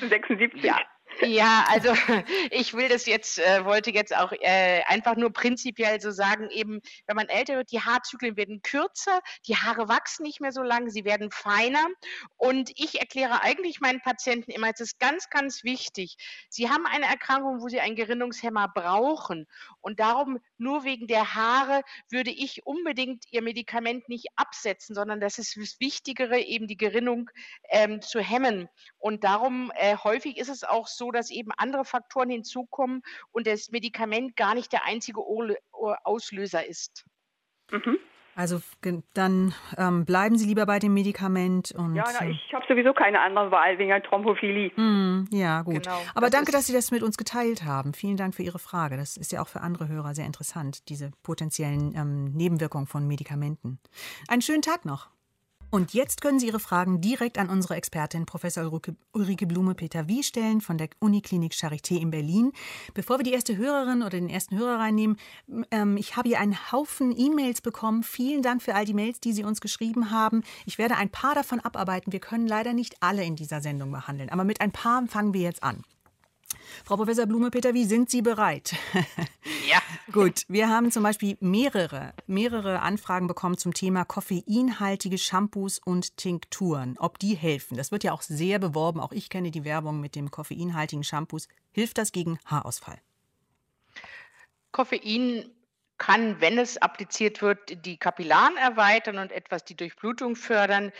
[0.00, 0.62] 76.
[0.64, 0.80] Ja,
[1.22, 1.92] ja, also
[2.50, 6.80] ich will das jetzt, äh, wollte jetzt auch äh, einfach nur prinzipiell so sagen, eben,
[7.06, 10.90] wenn man älter wird, die Haarzyklen werden kürzer, die Haare wachsen nicht mehr so lang,
[10.90, 11.84] sie werden feiner.
[12.36, 16.16] Und ich erkläre eigentlich meinen Patienten immer, es ist ganz, ganz wichtig,
[16.48, 19.46] sie haben eine Erkrankung, wo sie einen Gerinnungshemmer brauchen.
[19.80, 25.38] Und darum, nur wegen der Haare, würde ich unbedingt ihr Medikament nicht absetzen, sondern das
[25.38, 27.30] ist das Wichtigere, eben die Gerinnung
[27.68, 28.68] ähm, zu hemmen.
[28.98, 33.70] Und darum, äh, häufig ist es auch so, dass eben andere Faktoren hinzukommen und das
[33.70, 35.20] Medikament gar nicht der einzige
[36.04, 37.04] Auslöser ist.
[37.70, 37.98] Mhm.
[38.38, 38.60] Also
[39.14, 42.92] dann ähm, bleiben Sie lieber bei dem Medikament und Ja, na, äh, ich habe sowieso
[42.92, 44.70] keine andere Wahl wegen der Thrombophilie.
[44.76, 45.82] hm, ja, gut.
[45.82, 47.94] Genau, Aber das danke, dass Sie das mit uns geteilt haben.
[47.94, 48.96] Vielen Dank für Ihre Frage.
[48.96, 53.80] Das ist ja auch für andere Hörer sehr interessant, diese potenziellen ähm, Nebenwirkungen von Medikamenten.
[54.28, 55.08] Einen schönen Tag noch.
[55.70, 60.22] Und jetzt können Sie Ihre Fragen direkt an unsere Expertin Professor Ulrike, Ulrike Blume-Peter Wie
[60.22, 62.52] stellen von der Uniklinik Charité in Berlin.
[62.94, 65.18] Bevor wir die erste Hörerin oder den ersten Hörer reinnehmen,
[65.70, 68.02] ähm, ich habe hier einen Haufen E-Mails bekommen.
[68.02, 70.42] Vielen Dank für all die Mails, die Sie uns geschrieben haben.
[70.64, 72.12] Ich werde ein paar davon abarbeiten.
[72.12, 75.42] Wir können leider nicht alle in dieser Sendung behandeln, aber mit ein paar fangen wir
[75.42, 75.84] jetzt an.
[76.84, 78.74] Frau Professor Blume-Peter, wie sind Sie bereit?
[79.68, 79.78] Ja.
[80.12, 86.96] Gut, wir haben zum Beispiel mehrere, mehrere Anfragen bekommen zum Thema koffeinhaltige Shampoos und Tinkturen,
[86.98, 87.76] ob die helfen.
[87.76, 89.00] Das wird ja auch sehr beworben.
[89.00, 91.48] Auch ich kenne die Werbung mit dem koffeinhaltigen Shampoos.
[91.72, 92.98] Hilft das gegen Haarausfall?
[94.72, 95.44] Koffein
[95.98, 100.92] kann, wenn es appliziert wird, die Kapillaren erweitern und etwas die Durchblutung fördern.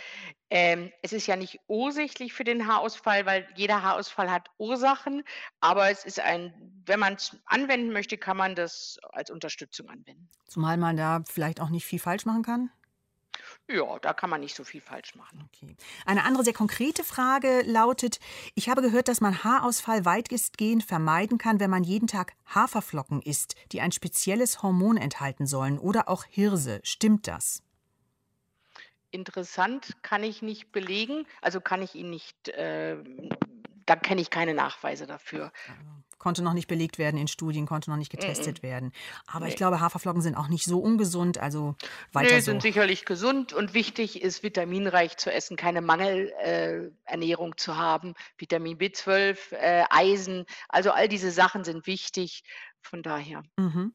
[0.49, 5.23] Ähm, es ist ja nicht ursächlich für den Haarausfall, weil jeder Haarausfall hat Ursachen.
[5.61, 6.53] Aber es ist ein,
[6.85, 10.29] wenn man es anwenden möchte, kann man das als Unterstützung anwenden.
[10.47, 12.69] Zumal man da vielleicht auch nicht viel falsch machen kann?
[13.71, 15.47] Ja, da kann man nicht so viel falsch machen.
[15.53, 15.75] Okay.
[16.07, 18.19] Eine andere sehr konkrete Frage lautet,
[18.55, 23.55] ich habe gehört, dass man Haarausfall weitestgehend vermeiden kann, wenn man jeden Tag Haferflocken isst,
[23.71, 26.79] die ein spezielles Hormon enthalten sollen oder auch Hirse.
[26.83, 27.61] Stimmt das?
[29.11, 32.97] Interessant kann ich nicht belegen, also kann ich Ihnen nicht, äh,
[33.85, 35.51] da kenne ich keine Nachweise dafür.
[36.19, 38.91] Konnte noch nicht belegt werden in Studien, konnte noch nicht getestet werden.
[39.25, 39.57] Aber ich Nee.
[39.57, 41.75] glaube, Haferflocken sind auch nicht so ungesund, also
[42.11, 42.51] weiter Nee, so.
[42.51, 48.13] sind sicherlich gesund und wichtig ist, vitaminreich zu essen, keine Mangelernährung äh, zu haben.
[48.37, 52.43] Vitamin B12, äh, Eisen, also all diese Sachen sind wichtig.
[52.81, 53.43] Von daher.
[53.57, 53.93] Mhm.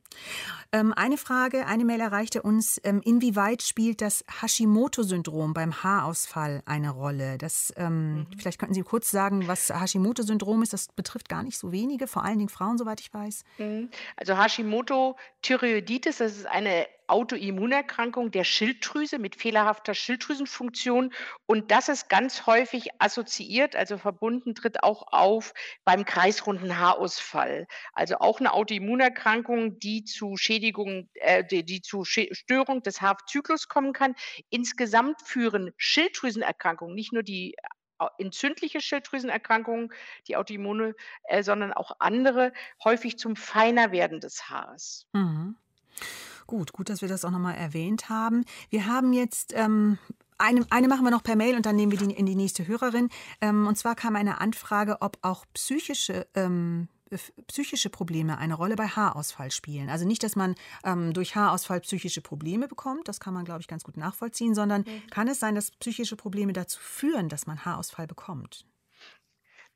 [0.70, 2.81] Ähm, eine Frage, eine Mail erreichte uns.
[2.85, 7.38] Ähm, inwieweit spielt das Hashimoto-Syndrom beim Haarausfall eine Rolle?
[7.38, 8.27] Das, ähm, Mhm.
[8.38, 10.73] Vielleicht könnten Sie kurz sagen, was Hashimoto-Syndrom ist.
[10.73, 13.42] Das betrifft gar nicht so wenige, vor allen Dingen Frauen, soweit ich weiß.
[13.59, 13.90] Mhm.
[14.16, 21.12] Also Hashimoto-Thyreoiditis, das ist eine Autoimmunerkrankung der Schilddrüse mit fehlerhafter Schilddrüsenfunktion.
[21.46, 27.66] Und das ist ganz häufig assoziiert, also verbunden tritt auch auf beim kreisrunden Haarausfall.
[27.92, 33.92] Also auch eine Autoimmunerkrankung, die zu Schädigungen, äh, die, die zu Störung des Haarzyklus kommen
[33.92, 34.14] kann.
[34.50, 37.54] Insgesamt führen Schilddrüsenerkrankungen, nicht nur die
[38.18, 39.92] entzündliche Schilddrüsenerkrankungen,
[40.28, 45.06] die Autoimmune, äh, sondern auch andere, häufig zum Feinerwerden des Haares.
[45.12, 45.56] Mhm.
[46.46, 48.44] Gut, gut, dass wir das auch nochmal erwähnt haben.
[48.70, 49.98] Wir haben jetzt ähm,
[50.38, 52.66] eine, eine, machen wir noch per Mail und dann nehmen wir die in die nächste
[52.66, 53.09] Hörerin.
[53.40, 56.88] Ähm, und zwar kam eine Anfrage, ob auch psychische ähm,
[57.46, 59.88] psychische Probleme eine Rolle bei Haarausfall spielen.
[59.88, 60.54] Also nicht, dass man
[60.85, 64.83] ähm, durch Haarausfall psychische Probleme bekommt, das kann man, glaube ich, ganz gut nachvollziehen, sondern
[64.83, 65.07] mhm.
[65.11, 68.66] kann es sein, dass psychische Probleme dazu führen, dass man Haarausfall bekommt?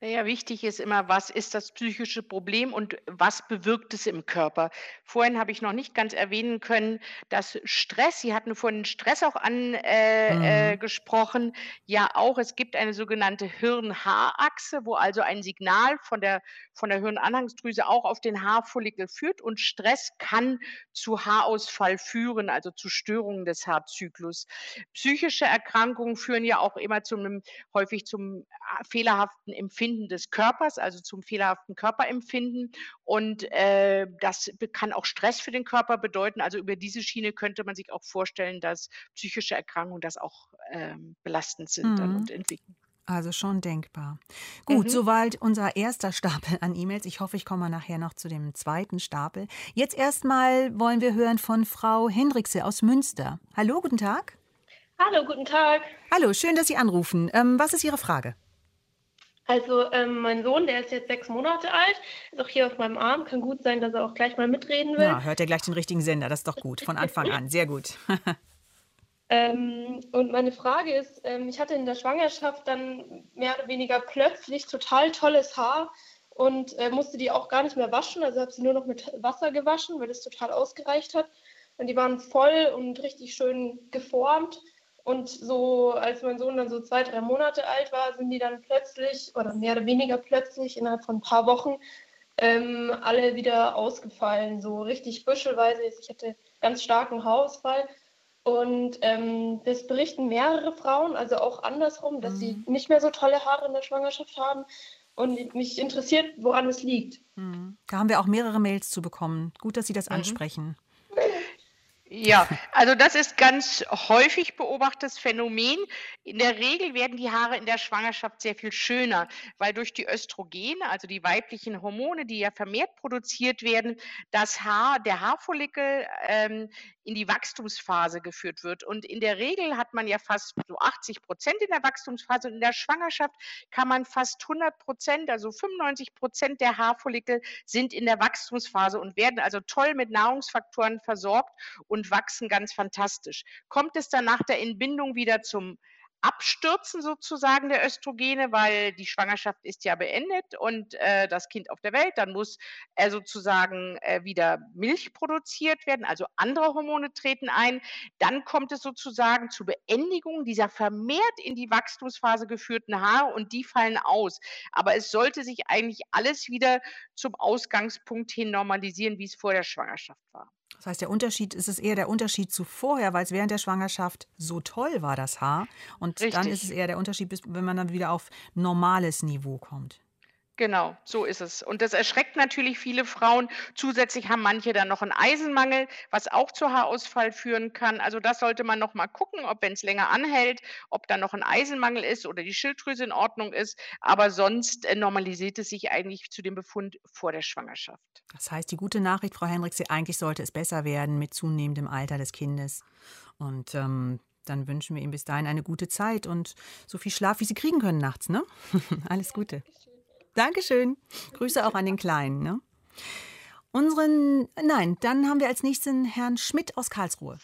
[0.00, 4.70] Naja, wichtig ist immer, was ist das psychische Problem und was bewirkt es im Körper?
[5.02, 9.34] Vorhin habe ich noch nicht ganz erwähnen können, dass Stress, Sie hatten vorhin Stress auch
[9.34, 11.52] angesprochen, äh, äh, mhm.
[11.86, 16.42] ja auch, es gibt eine sogenannte Hirn-Haarachse, wo also ein Signal von der,
[16.74, 20.60] von der Hirnanhangsdrüse auch auf den Haarfollikel führt und Stress kann
[20.92, 24.46] zu Haarausfall führen, also zu Störungen des Haarzyklus.
[24.94, 27.42] Psychische Erkrankungen führen ja auch immer zum,
[27.74, 32.72] häufig zum äh, fehlerhaften Empfinden Empfinden des Körpers, also zum fehlerhaften Körperempfinden.
[33.04, 36.40] Und äh, das kann auch Stress für den Körper bedeuten.
[36.40, 41.16] Also über diese Schiene könnte man sich auch vorstellen, dass psychische Erkrankungen das auch ähm,
[41.22, 42.16] belastend sind mhm.
[42.16, 42.76] und entwickeln.
[43.06, 44.18] Also schon denkbar.
[44.66, 44.90] Gut, mhm.
[44.90, 47.06] soweit unser erster Stapel an E-Mails.
[47.06, 49.46] Ich hoffe, ich komme nachher noch zu dem zweiten Stapel.
[49.72, 53.40] Jetzt erstmal wollen wir hören von Frau Hendrikse aus Münster.
[53.56, 54.36] Hallo, guten Tag.
[54.98, 55.80] Hallo, guten Tag.
[56.12, 57.30] Hallo, schön, dass Sie anrufen.
[57.32, 58.34] Ähm, was ist Ihre Frage?
[59.48, 61.96] Also ähm, mein Sohn, der ist jetzt sechs Monate alt,
[62.32, 63.24] ist auch hier auf meinem Arm.
[63.24, 65.04] Kann gut sein, dass er auch gleich mal mitreden will.
[65.04, 66.28] Ja, hört er gleich den richtigen Sender.
[66.28, 66.82] Das ist doch gut.
[66.82, 67.48] Von Anfang an.
[67.48, 67.94] Sehr gut.
[69.30, 74.00] ähm, und meine Frage ist, ähm, ich hatte in der Schwangerschaft dann mehr oder weniger
[74.00, 75.94] plötzlich total tolles Haar
[76.28, 78.22] und äh, musste die auch gar nicht mehr waschen.
[78.22, 81.26] Also habe sie nur noch mit Wasser gewaschen, weil es total ausgereicht hat.
[81.78, 84.60] Und die waren voll und richtig schön geformt.
[85.08, 88.60] Und so, als mein Sohn dann so zwei, drei Monate alt war, sind die dann
[88.60, 91.78] plötzlich oder mehr oder weniger plötzlich innerhalb von ein paar Wochen
[92.36, 94.60] ähm, alle wieder ausgefallen.
[94.60, 95.80] So richtig büschelweise.
[95.98, 97.88] Ich hatte ganz starken Haarausfall.
[98.42, 102.36] Und ähm, das berichten mehrere Frauen, also auch andersrum, dass mhm.
[102.36, 104.66] sie nicht mehr so tolle Haare in der Schwangerschaft haben.
[105.14, 107.22] Und mich interessiert, woran es liegt.
[107.34, 107.78] Mhm.
[107.86, 109.54] Da haben wir auch mehrere Mails zu bekommen.
[109.58, 110.16] Gut, dass Sie das mhm.
[110.16, 110.76] ansprechen.
[112.10, 115.76] Ja, also das ist ganz häufig beobachtetes Phänomen.
[116.24, 120.08] In der Regel werden die Haare in der Schwangerschaft sehr viel schöner, weil durch die
[120.08, 123.96] Östrogene, also die weiblichen Hormone, die ja vermehrt produziert werden,
[124.30, 126.70] das Haar, der Haarfollikel ähm,
[127.08, 128.84] in die Wachstumsphase geführt wird.
[128.84, 132.54] Und in der Regel hat man ja fast so 80 Prozent in der Wachstumsphase und
[132.54, 133.34] in der Schwangerschaft
[133.70, 139.16] kann man fast 100 Prozent, also 95 Prozent der Haarfollikel sind in der Wachstumsphase und
[139.16, 143.44] werden also toll mit Nahrungsfaktoren versorgt und wachsen ganz fantastisch.
[143.68, 145.78] Kommt es dann nach der Entbindung wieder zum
[146.20, 151.80] Abstürzen sozusagen der Östrogene, weil die Schwangerschaft ist ja beendet und äh, das Kind auf
[151.80, 152.58] der Welt, dann muss
[152.96, 157.80] er sozusagen äh, wieder Milch produziert werden, also andere Hormone treten ein.
[158.18, 163.64] Dann kommt es sozusagen zur Beendigung dieser vermehrt in die Wachstumsphase geführten Haare und die
[163.64, 164.40] fallen aus.
[164.72, 166.80] Aber es sollte sich eigentlich alles wieder
[167.14, 170.50] zum Ausgangspunkt hin normalisieren, wie es vor der Schwangerschaft war.
[170.76, 173.58] Das heißt, der Unterschied ist es eher der Unterschied zu vorher, weil es während der
[173.58, 175.66] Schwangerschaft so toll war, das Haar.
[175.98, 176.34] Und Richtig.
[176.34, 180.00] dann ist es eher der Unterschied, wenn man dann wieder auf normales Niveau kommt.
[180.58, 181.62] Genau, so ist es.
[181.62, 183.48] Und das erschreckt natürlich viele Frauen.
[183.76, 188.00] Zusätzlich haben manche dann noch einen Eisenmangel, was auch zu Haarausfall führen kann.
[188.00, 191.32] Also das sollte man noch mal gucken, ob wenn es länger anhält, ob da noch
[191.32, 193.78] ein Eisenmangel ist oder die Schilddrüse in Ordnung ist.
[194.00, 198.02] Aber sonst äh, normalisiert es sich eigentlich zu dem Befund vor der Schwangerschaft.
[198.32, 202.18] Das heißt, die gute Nachricht, Frau Hendricks, eigentlich sollte es besser werden mit zunehmendem Alter
[202.18, 202.82] des Kindes.
[203.38, 206.56] Und ähm, dann wünschen wir ihm bis dahin eine gute Zeit und
[206.88, 208.28] so viel Schlaf, wie Sie kriegen können nachts.
[208.28, 208.42] Ne?
[209.08, 209.62] Alles Gute.
[210.38, 210.96] Dankeschön.
[211.32, 212.42] Grüße auch an den Kleinen.
[212.42, 212.60] Ne?
[213.72, 217.38] Unseren, nein, dann haben wir als nächsten Herrn Schmidt aus Karlsruhe.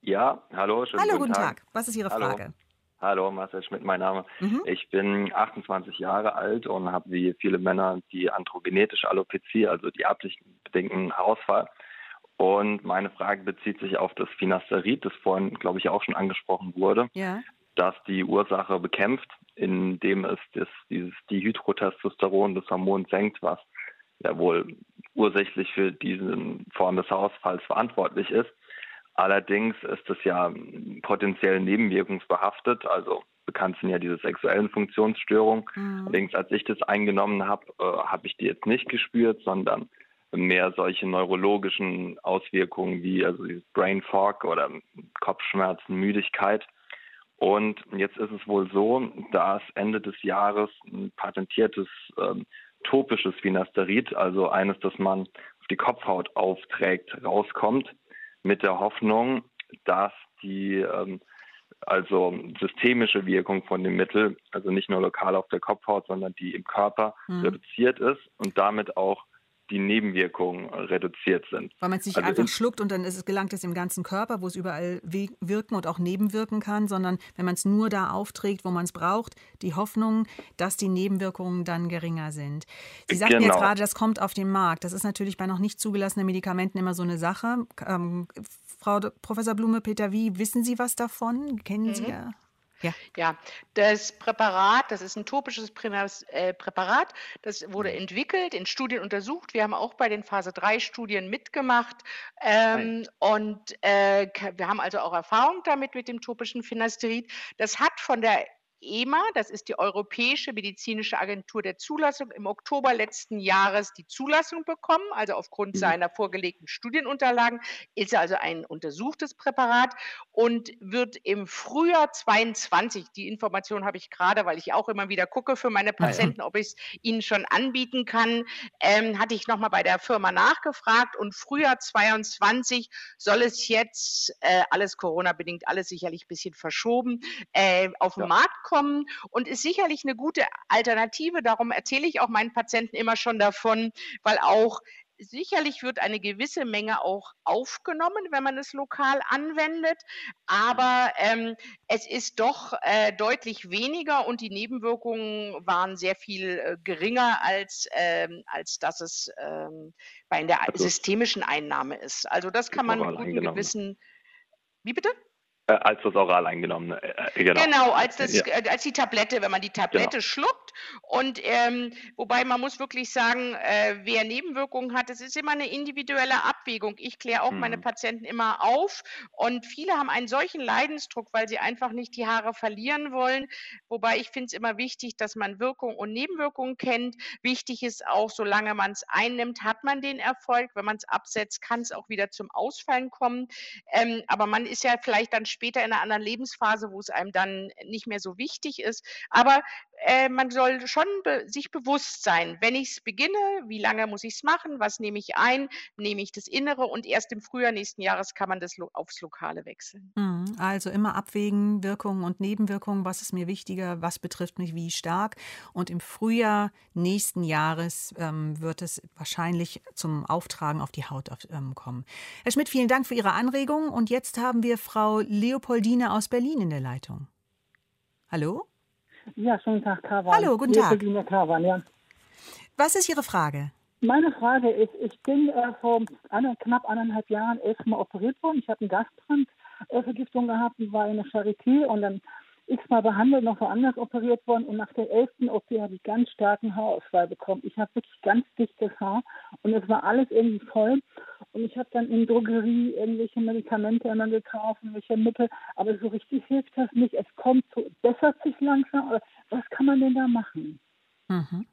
[0.00, 1.58] Ja, hallo, schönen Hallo, guten, Tag.
[1.60, 1.66] Tag.
[1.72, 2.26] Was ist Ihre hallo.
[2.26, 2.52] Frage?
[3.00, 4.24] Hallo, Marcel Schmidt, mein Name.
[4.40, 4.62] Mhm.
[4.64, 10.02] Ich bin 28 Jahre alt und habe wie viele Männer die androgenetische Alopezie, also die
[10.02, 11.68] erblich bedingten Haarausfall.
[12.36, 16.74] Und meine Frage bezieht sich auf das Finasterid, das vorhin, glaube ich, auch schon angesprochen
[16.74, 17.42] wurde, ja.
[17.76, 23.58] Das die Ursache bekämpft indem es das, dieses Dihydrotestosteron, das Hormon senkt, was
[24.20, 24.76] ja wohl
[25.14, 26.36] ursächlich für diese
[26.74, 28.50] Form des Haarausfalls verantwortlich ist.
[29.14, 30.52] Allerdings ist es ja
[31.02, 35.64] potenziell nebenwirkungsbehaftet, also bekannt sind ja diese sexuellen Funktionsstörungen.
[35.76, 36.00] Mhm.
[36.06, 39.88] Allerdings, als ich das eingenommen habe, äh, habe ich die jetzt nicht gespürt, sondern
[40.32, 44.68] mehr solche neurologischen Auswirkungen wie also dieses Brain Fog oder
[45.20, 46.66] Kopfschmerzen, Müdigkeit.
[47.36, 52.46] Und jetzt ist es wohl so, dass Ende des Jahres ein patentiertes ähm,
[52.84, 57.90] topisches Finasterid, also eines, das man auf die Kopfhaut aufträgt, rauskommt,
[58.42, 59.42] mit der Hoffnung,
[59.84, 60.12] dass
[60.42, 61.20] die ähm,
[61.80, 66.54] also systemische Wirkung von dem Mittel, also nicht nur lokal auf der Kopfhaut, sondern die
[66.54, 67.40] im Körper mhm.
[67.42, 69.24] reduziert ist und damit auch
[69.70, 71.72] die Nebenwirkungen reduziert sind.
[71.80, 74.04] Weil man es nicht also einfach schluckt und dann ist es, gelangt es im ganzen
[74.04, 78.10] Körper, wo es überall wirken und auch nebenwirken kann, sondern wenn man es nur da
[78.10, 82.64] aufträgt, wo man es braucht, die Hoffnung, dass die Nebenwirkungen dann geringer sind.
[83.08, 83.54] Sie sagten genau.
[83.54, 84.84] jetzt gerade, das kommt auf den Markt.
[84.84, 87.66] Das ist natürlich bei noch nicht zugelassenen Medikamenten immer so eine Sache.
[87.86, 88.28] Ähm,
[88.78, 91.62] Frau Professor Blume, Peter, wie wissen Sie was davon?
[91.64, 91.94] Kennen mhm.
[91.94, 92.30] Sie ja?
[92.82, 92.92] Ja.
[93.16, 93.38] ja,
[93.74, 95.70] das Präparat, das ist ein topisches
[96.28, 97.98] äh, Präparat, das wurde mhm.
[97.98, 99.54] entwickelt, in Studien untersucht.
[99.54, 101.96] Wir haben auch bei den Phase 3 Studien mitgemacht
[102.42, 107.30] ähm, und äh, wir haben also auch Erfahrung damit mit dem topischen Finasterid.
[107.56, 108.46] Das hat von der
[108.84, 114.64] EMA, das ist die Europäische Medizinische Agentur der Zulassung, im Oktober letzten Jahres die Zulassung
[114.64, 115.78] bekommen, also aufgrund mhm.
[115.78, 117.60] seiner vorgelegten Studienunterlagen,
[117.94, 119.94] ist also ein untersuchtes Präparat
[120.32, 125.26] und wird im Frühjahr 22, die Information habe ich gerade, weil ich auch immer wieder
[125.26, 128.44] gucke für meine Patienten, ob ich es ihnen schon anbieten kann,
[128.80, 134.62] ähm, hatte ich nochmal bei der Firma nachgefragt und Frühjahr 22 soll es jetzt, äh,
[134.70, 137.20] alles Corona-bedingt, alles sicherlich ein bisschen verschoben,
[137.52, 138.28] äh, auf den ja.
[138.28, 141.42] Markt kommen kommen und ist sicherlich eine gute Alternative.
[141.42, 144.80] Darum erzähle ich auch meinen Patienten immer schon davon, weil auch
[145.18, 150.02] Sicherlich wird eine gewisse Menge auch aufgenommen, wenn man es lokal anwendet,
[150.46, 151.54] aber ähm,
[151.86, 157.86] es ist doch äh, deutlich weniger und die Nebenwirkungen waren sehr viel äh, geringer, als,
[157.92, 159.94] ähm, als dass es ähm,
[160.28, 162.28] bei der also, systemischen Einnahme ist.
[162.28, 163.96] Also das kann man mit gutem Gewissen.
[164.82, 165.10] Wie bitte?
[165.66, 166.92] Äh, als das oral eingenommen.
[166.92, 167.64] Äh, äh, genau.
[167.64, 168.44] genau, als, das, ja.
[168.46, 170.20] Äh, als die Tablette, wenn man die Tablette genau.
[170.20, 170.74] schluckt.
[171.00, 175.66] Und ähm, wobei man muss wirklich sagen, äh, wer Nebenwirkungen hat, es ist immer eine
[175.66, 176.96] individuelle Abwägung.
[176.98, 177.60] Ich kläre auch hm.
[177.60, 177.80] meine mhm.
[177.80, 179.02] Patienten immer auf.
[179.32, 183.46] Und viele haben einen solchen Leidensdruck, weil sie einfach nicht die Haare verlieren wollen.
[183.88, 187.16] Wobei ich finde es immer wichtig, dass man Wirkung und Nebenwirkungen kennt.
[187.42, 190.72] Wichtig ist auch, solange man es einnimmt, hat man den Erfolg.
[190.74, 193.48] Wenn man es absetzt, kann es auch wieder zum Ausfallen kommen.
[193.94, 197.32] Ähm, aber man ist ja vielleicht dann später in einer anderen Lebensphase, wo es einem
[197.32, 199.04] dann nicht mehr so wichtig ist.
[199.30, 199.60] Aber
[200.04, 204.22] äh, man soll schon be sich bewusst sein, wenn ich es beginne, wie lange muss
[204.22, 207.72] ich es machen, was nehme ich ein, nehme ich das Innere und erst im Frühjahr
[207.72, 210.12] nächsten Jahres kann man das lo aufs Lokale wechseln.
[210.14, 210.56] Mhm.
[210.58, 215.36] Also immer abwägen, Wirkungen und Nebenwirkungen, was ist mir wichtiger, was betrifft mich wie stark.
[215.72, 221.74] Und im Frühjahr nächsten Jahres ähm, wird es wahrscheinlich zum Auftragen auf die Haut ähm,
[221.74, 222.04] kommen.
[222.42, 223.88] Herr Schmidt, vielen Dank für Ihre Anregung.
[223.88, 227.28] Und jetzt haben wir Frau Leopoldine aus Berlin in der Leitung.
[228.28, 228.68] Hallo?
[229.36, 230.34] Ja, schönen Tag, Kavan.
[230.34, 230.98] Hallo, guten Tag.
[231.26, 231.82] Kavan, ja.
[232.76, 233.70] Was ist Ihre Frage?
[234.00, 238.58] Meine Frage ist, ich bin äh, vor eine, knapp eineinhalb Jahren erstmal operiert worden.
[238.58, 242.20] Ich habe eine Gasbrandvergiftung gehabt, war in der Charité und dann
[242.66, 246.74] x-mal behandelt, noch woanders operiert worden und nach der elften OP habe ich ganz starken
[246.74, 247.62] Haarausfall bekommen.
[247.64, 249.22] Ich habe wirklich ganz dichtes Haar
[249.62, 251.00] und es war alles irgendwie voll
[251.54, 256.44] und ich habe dann in Drogerie irgendwelche Medikamente immer gekauft, welche Mittel, aber so richtig
[256.46, 257.14] hilft das nicht.
[257.14, 260.80] Es kommt so, bessert sich langsam, aber was kann man denn da machen?
[261.28, 261.66] Mhm.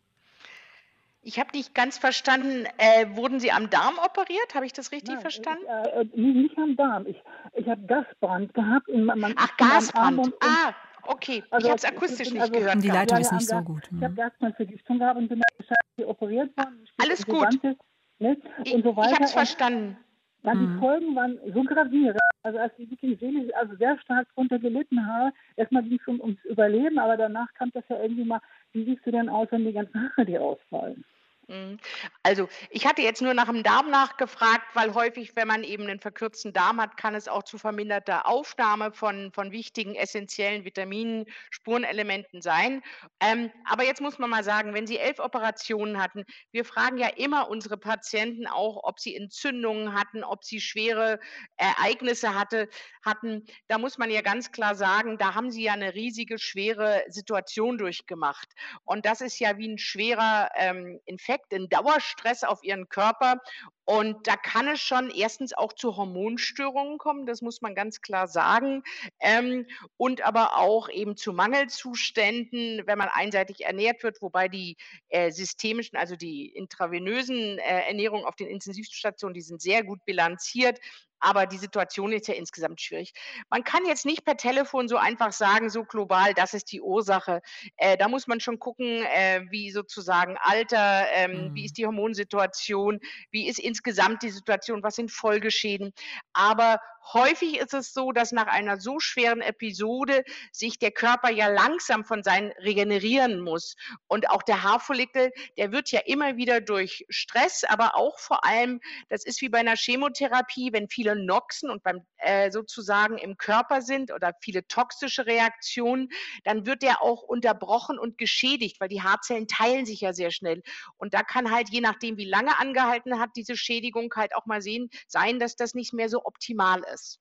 [1.23, 4.53] Ich habe nicht ganz verstanden, äh, wurden Sie am Darm operiert?
[4.53, 5.63] Habe ich das richtig Nein, verstanden?
[5.63, 7.07] Ich, äh, nicht, am Darm.
[7.07, 7.17] Ich,
[7.53, 8.87] ich habe Gasbrand gehabt.
[8.87, 10.19] In, man, Ach, Gasbrand.
[10.19, 10.73] Und, ah,
[11.03, 11.43] okay.
[11.49, 12.83] Also, ich habe es akustisch nicht also, gehört.
[12.83, 13.89] Die Leitung ja, ist nicht so gut.
[13.95, 16.87] Ich habe Gasbrandvergiftung gehabt und bin dann operiert worden.
[16.97, 17.41] Alles gut.
[17.41, 17.77] Ganze,
[18.21, 18.37] ne?
[18.63, 19.97] Ich, so ich habe es verstanden.
[20.43, 20.73] Dann mhm.
[20.73, 25.05] die Folgen waren so gravierend, also als ich wirklich seelisch, also sehr stark drunter gelitten
[25.05, 25.31] habe.
[25.55, 28.41] Erstmal ging es um, ums Überleben, aber danach kam das ja irgendwie mal,
[28.73, 31.03] wie siehst du denn aus, wenn die ganzen Haare dir ausfallen?
[31.51, 31.79] Mhm.
[32.23, 35.99] Also ich hatte jetzt nur nach dem Darm nachgefragt, weil häufig, wenn man eben einen
[35.99, 42.41] verkürzten Darm hat, kann es auch zu verminderter Aufnahme von, von wichtigen essentiellen Vitaminen, Spurenelementen
[42.41, 42.81] sein.
[43.19, 47.09] Ähm, aber jetzt muss man mal sagen, wenn Sie elf Operationen hatten, wir fragen ja
[47.09, 51.19] immer unsere Patienten auch, ob sie Entzündungen hatten, ob sie schwere
[51.57, 52.69] Ereignisse hatte,
[53.03, 53.45] hatten.
[53.67, 57.77] Da muss man ja ganz klar sagen, da haben sie ja eine riesige, schwere Situation
[57.77, 58.47] durchgemacht.
[58.85, 63.41] Und das ist ja wie ein schwerer ähm, Infekt Den Dauerstress auf ihren Körper.
[63.85, 68.27] Und da kann es schon erstens auch zu Hormonstörungen kommen, das muss man ganz klar
[68.27, 68.83] sagen.
[69.19, 69.65] Ähm,
[69.97, 74.77] und aber auch eben zu Mangelzuständen, wenn man einseitig ernährt wird, wobei die
[75.09, 80.79] äh, systemischen, also die intravenösen äh, Ernährung auf den Intensivstationen, die sind sehr gut bilanziert.
[81.21, 83.13] Aber die Situation ist ja insgesamt schwierig.
[83.49, 87.41] Man kann jetzt nicht per Telefon so einfach sagen, so global, das ist die Ursache.
[87.77, 91.55] Äh, da muss man schon gucken, äh, wie sozusagen Alter, ähm, mhm.
[91.55, 92.99] wie ist die Hormonsituation,
[93.29, 95.93] wie ist insgesamt die Situation, was sind Folgeschäden.
[96.33, 96.79] Aber
[97.13, 102.05] Häufig ist es so, dass nach einer so schweren Episode sich der Körper ja langsam
[102.05, 103.75] von seinen regenerieren muss.
[104.07, 108.79] Und auch der Haarfollikel, der wird ja immer wieder durch Stress, aber auch vor allem,
[109.09, 113.81] das ist wie bei einer Chemotherapie, wenn viele Noxen und beim äh, sozusagen im Körper
[113.81, 116.09] sind oder viele toxische Reaktionen,
[116.43, 120.61] dann wird der auch unterbrochen und geschädigt, weil die Haarzellen teilen sich ja sehr schnell.
[120.97, 124.61] Und da kann halt, je nachdem, wie lange angehalten hat, diese Schädigung halt auch mal
[124.61, 127.19] sehen, sein, dass das nicht mehr so optimal ist.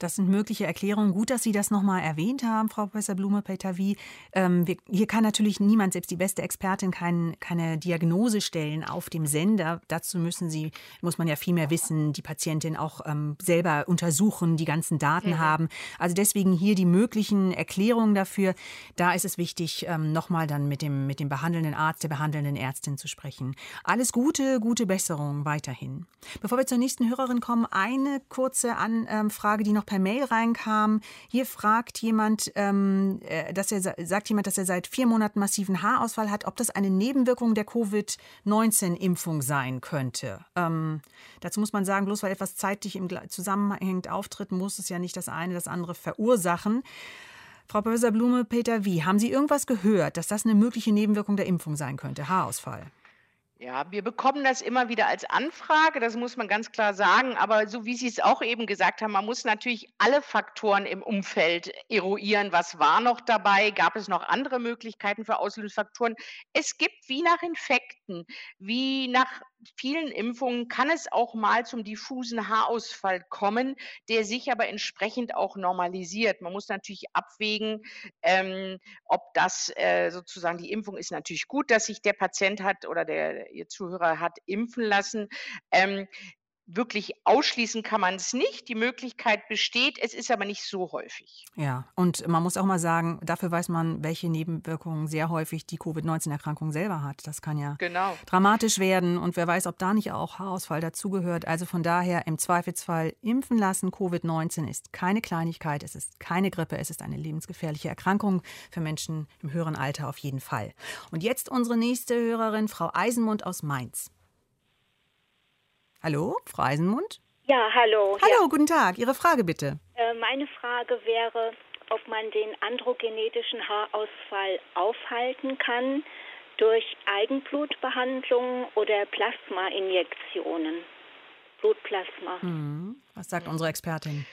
[0.00, 1.12] Das sind mögliche Erklärungen.
[1.12, 3.96] Gut, dass Sie das nochmal erwähnt haben, Frau Professor Blume-Petavi.
[4.32, 9.26] Ähm, hier kann natürlich niemand, selbst die beste Expertin, kein, keine Diagnose stellen auf dem
[9.26, 9.82] Sender.
[9.88, 10.72] Dazu müssen Sie,
[11.02, 15.30] muss man ja viel mehr wissen, die Patientin auch ähm, selber untersuchen, die ganzen Daten
[15.30, 15.38] mhm.
[15.38, 15.68] haben.
[15.98, 18.54] Also deswegen hier die möglichen Erklärungen dafür.
[18.96, 22.56] Da ist es wichtig, ähm, nochmal dann mit dem, mit dem behandelnden Arzt, der behandelnden
[22.56, 23.54] Ärztin zu sprechen.
[23.84, 26.06] Alles Gute, gute Besserung weiterhin.
[26.40, 31.00] Bevor wir zur nächsten Hörerin kommen, eine kurze Anfrage, die noch per Mail reinkam.
[31.28, 35.82] Hier fragt jemand, ähm, äh, dass er sagt jemand, dass er seit vier Monaten massiven
[35.82, 40.44] Haarausfall hat, ob das eine Nebenwirkung der Covid-19-Impfung sein könnte.
[40.54, 41.00] Ähm,
[41.40, 45.16] dazu muss man sagen, bloß weil etwas zeitlich im Zusammenhang auftritt, muss es ja nicht
[45.16, 46.84] das eine das andere verursachen.
[47.66, 51.46] Frau Professor Blume, Peter Wie, haben Sie irgendwas gehört, dass das eine mögliche Nebenwirkung der
[51.46, 52.86] Impfung sein könnte, Haarausfall?
[53.62, 57.36] Ja, wir bekommen das immer wieder als Anfrage, das muss man ganz klar sagen.
[57.36, 61.02] Aber so wie Sie es auch eben gesagt haben, man muss natürlich alle Faktoren im
[61.02, 62.52] Umfeld eruieren.
[62.52, 63.70] Was war noch dabei?
[63.70, 66.14] Gab es noch andere Möglichkeiten für Auslösungsfaktoren?
[66.54, 67.42] Es gibt wie nach
[68.10, 68.26] Infekten,
[68.58, 69.42] wie nach
[69.76, 73.76] vielen Impfungen kann es auch mal zum diffusen Haarausfall kommen,
[74.08, 76.40] der sich aber entsprechend auch normalisiert.
[76.40, 77.82] Man muss natürlich abwägen,
[78.22, 82.86] ähm, ob das äh, sozusagen die Impfung ist natürlich gut, dass sich der Patient hat
[82.86, 85.28] oder der Ihr Zuhörer hat impfen lassen.
[85.70, 86.06] Ähm,
[86.76, 88.68] wirklich ausschließen kann man es nicht.
[88.68, 91.44] Die Möglichkeit besteht, es ist aber nicht so häufig.
[91.56, 95.76] Ja, und man muss auch mal sagen, dafür weiß man, welche Nebenwirkungen sehr häufig die
[95.76, 97.26] Covid-19-Erkrankung selber hat.
[97.26, 98.16] Das kann ja genau.
[98.26, 101.46] dramatisch werden und wer weiß, ob da nicht auch Haarausfall dazugehört.
[101.46, 103.90] Also von daher im Zweifelsfall impfen lassen.
[103.90, 109.26] Covid-19 ist keine Kleinigkeit, es ist keine Grippe, es ist eine lebensgefährliche Erkrankung für Menschen
[109.42, 110.72] im höheren Alter auf jeden Fall.
[111.10, 114.10] Und jetzt unsere nächste Hörerin, Frau Eisenmund aus Mainz.
[116.02, 117.20] Hallo, Frau Eisenmund?
[117.44, 118.16] Ja, hallo.
[118.22, 118.48] Hallo, ja.
[118.48, 118.96] guten Tag.
[118.96, 119.78] Ihre Frage bitte.
[119.96, 121.52] Äh, meine Frage wäre,
[121.90, 126.02] ob man den androgenetischen Haarausfall aufhalten kann
[126.56, 130.76] durch Eigenblutbehandlung oder Plasmainjektionen.
[131.60, 132.40] Blutplasma.
[132.40, 133.02] Hm.
[133.14, 134.24] Was sagt unsere Expertin?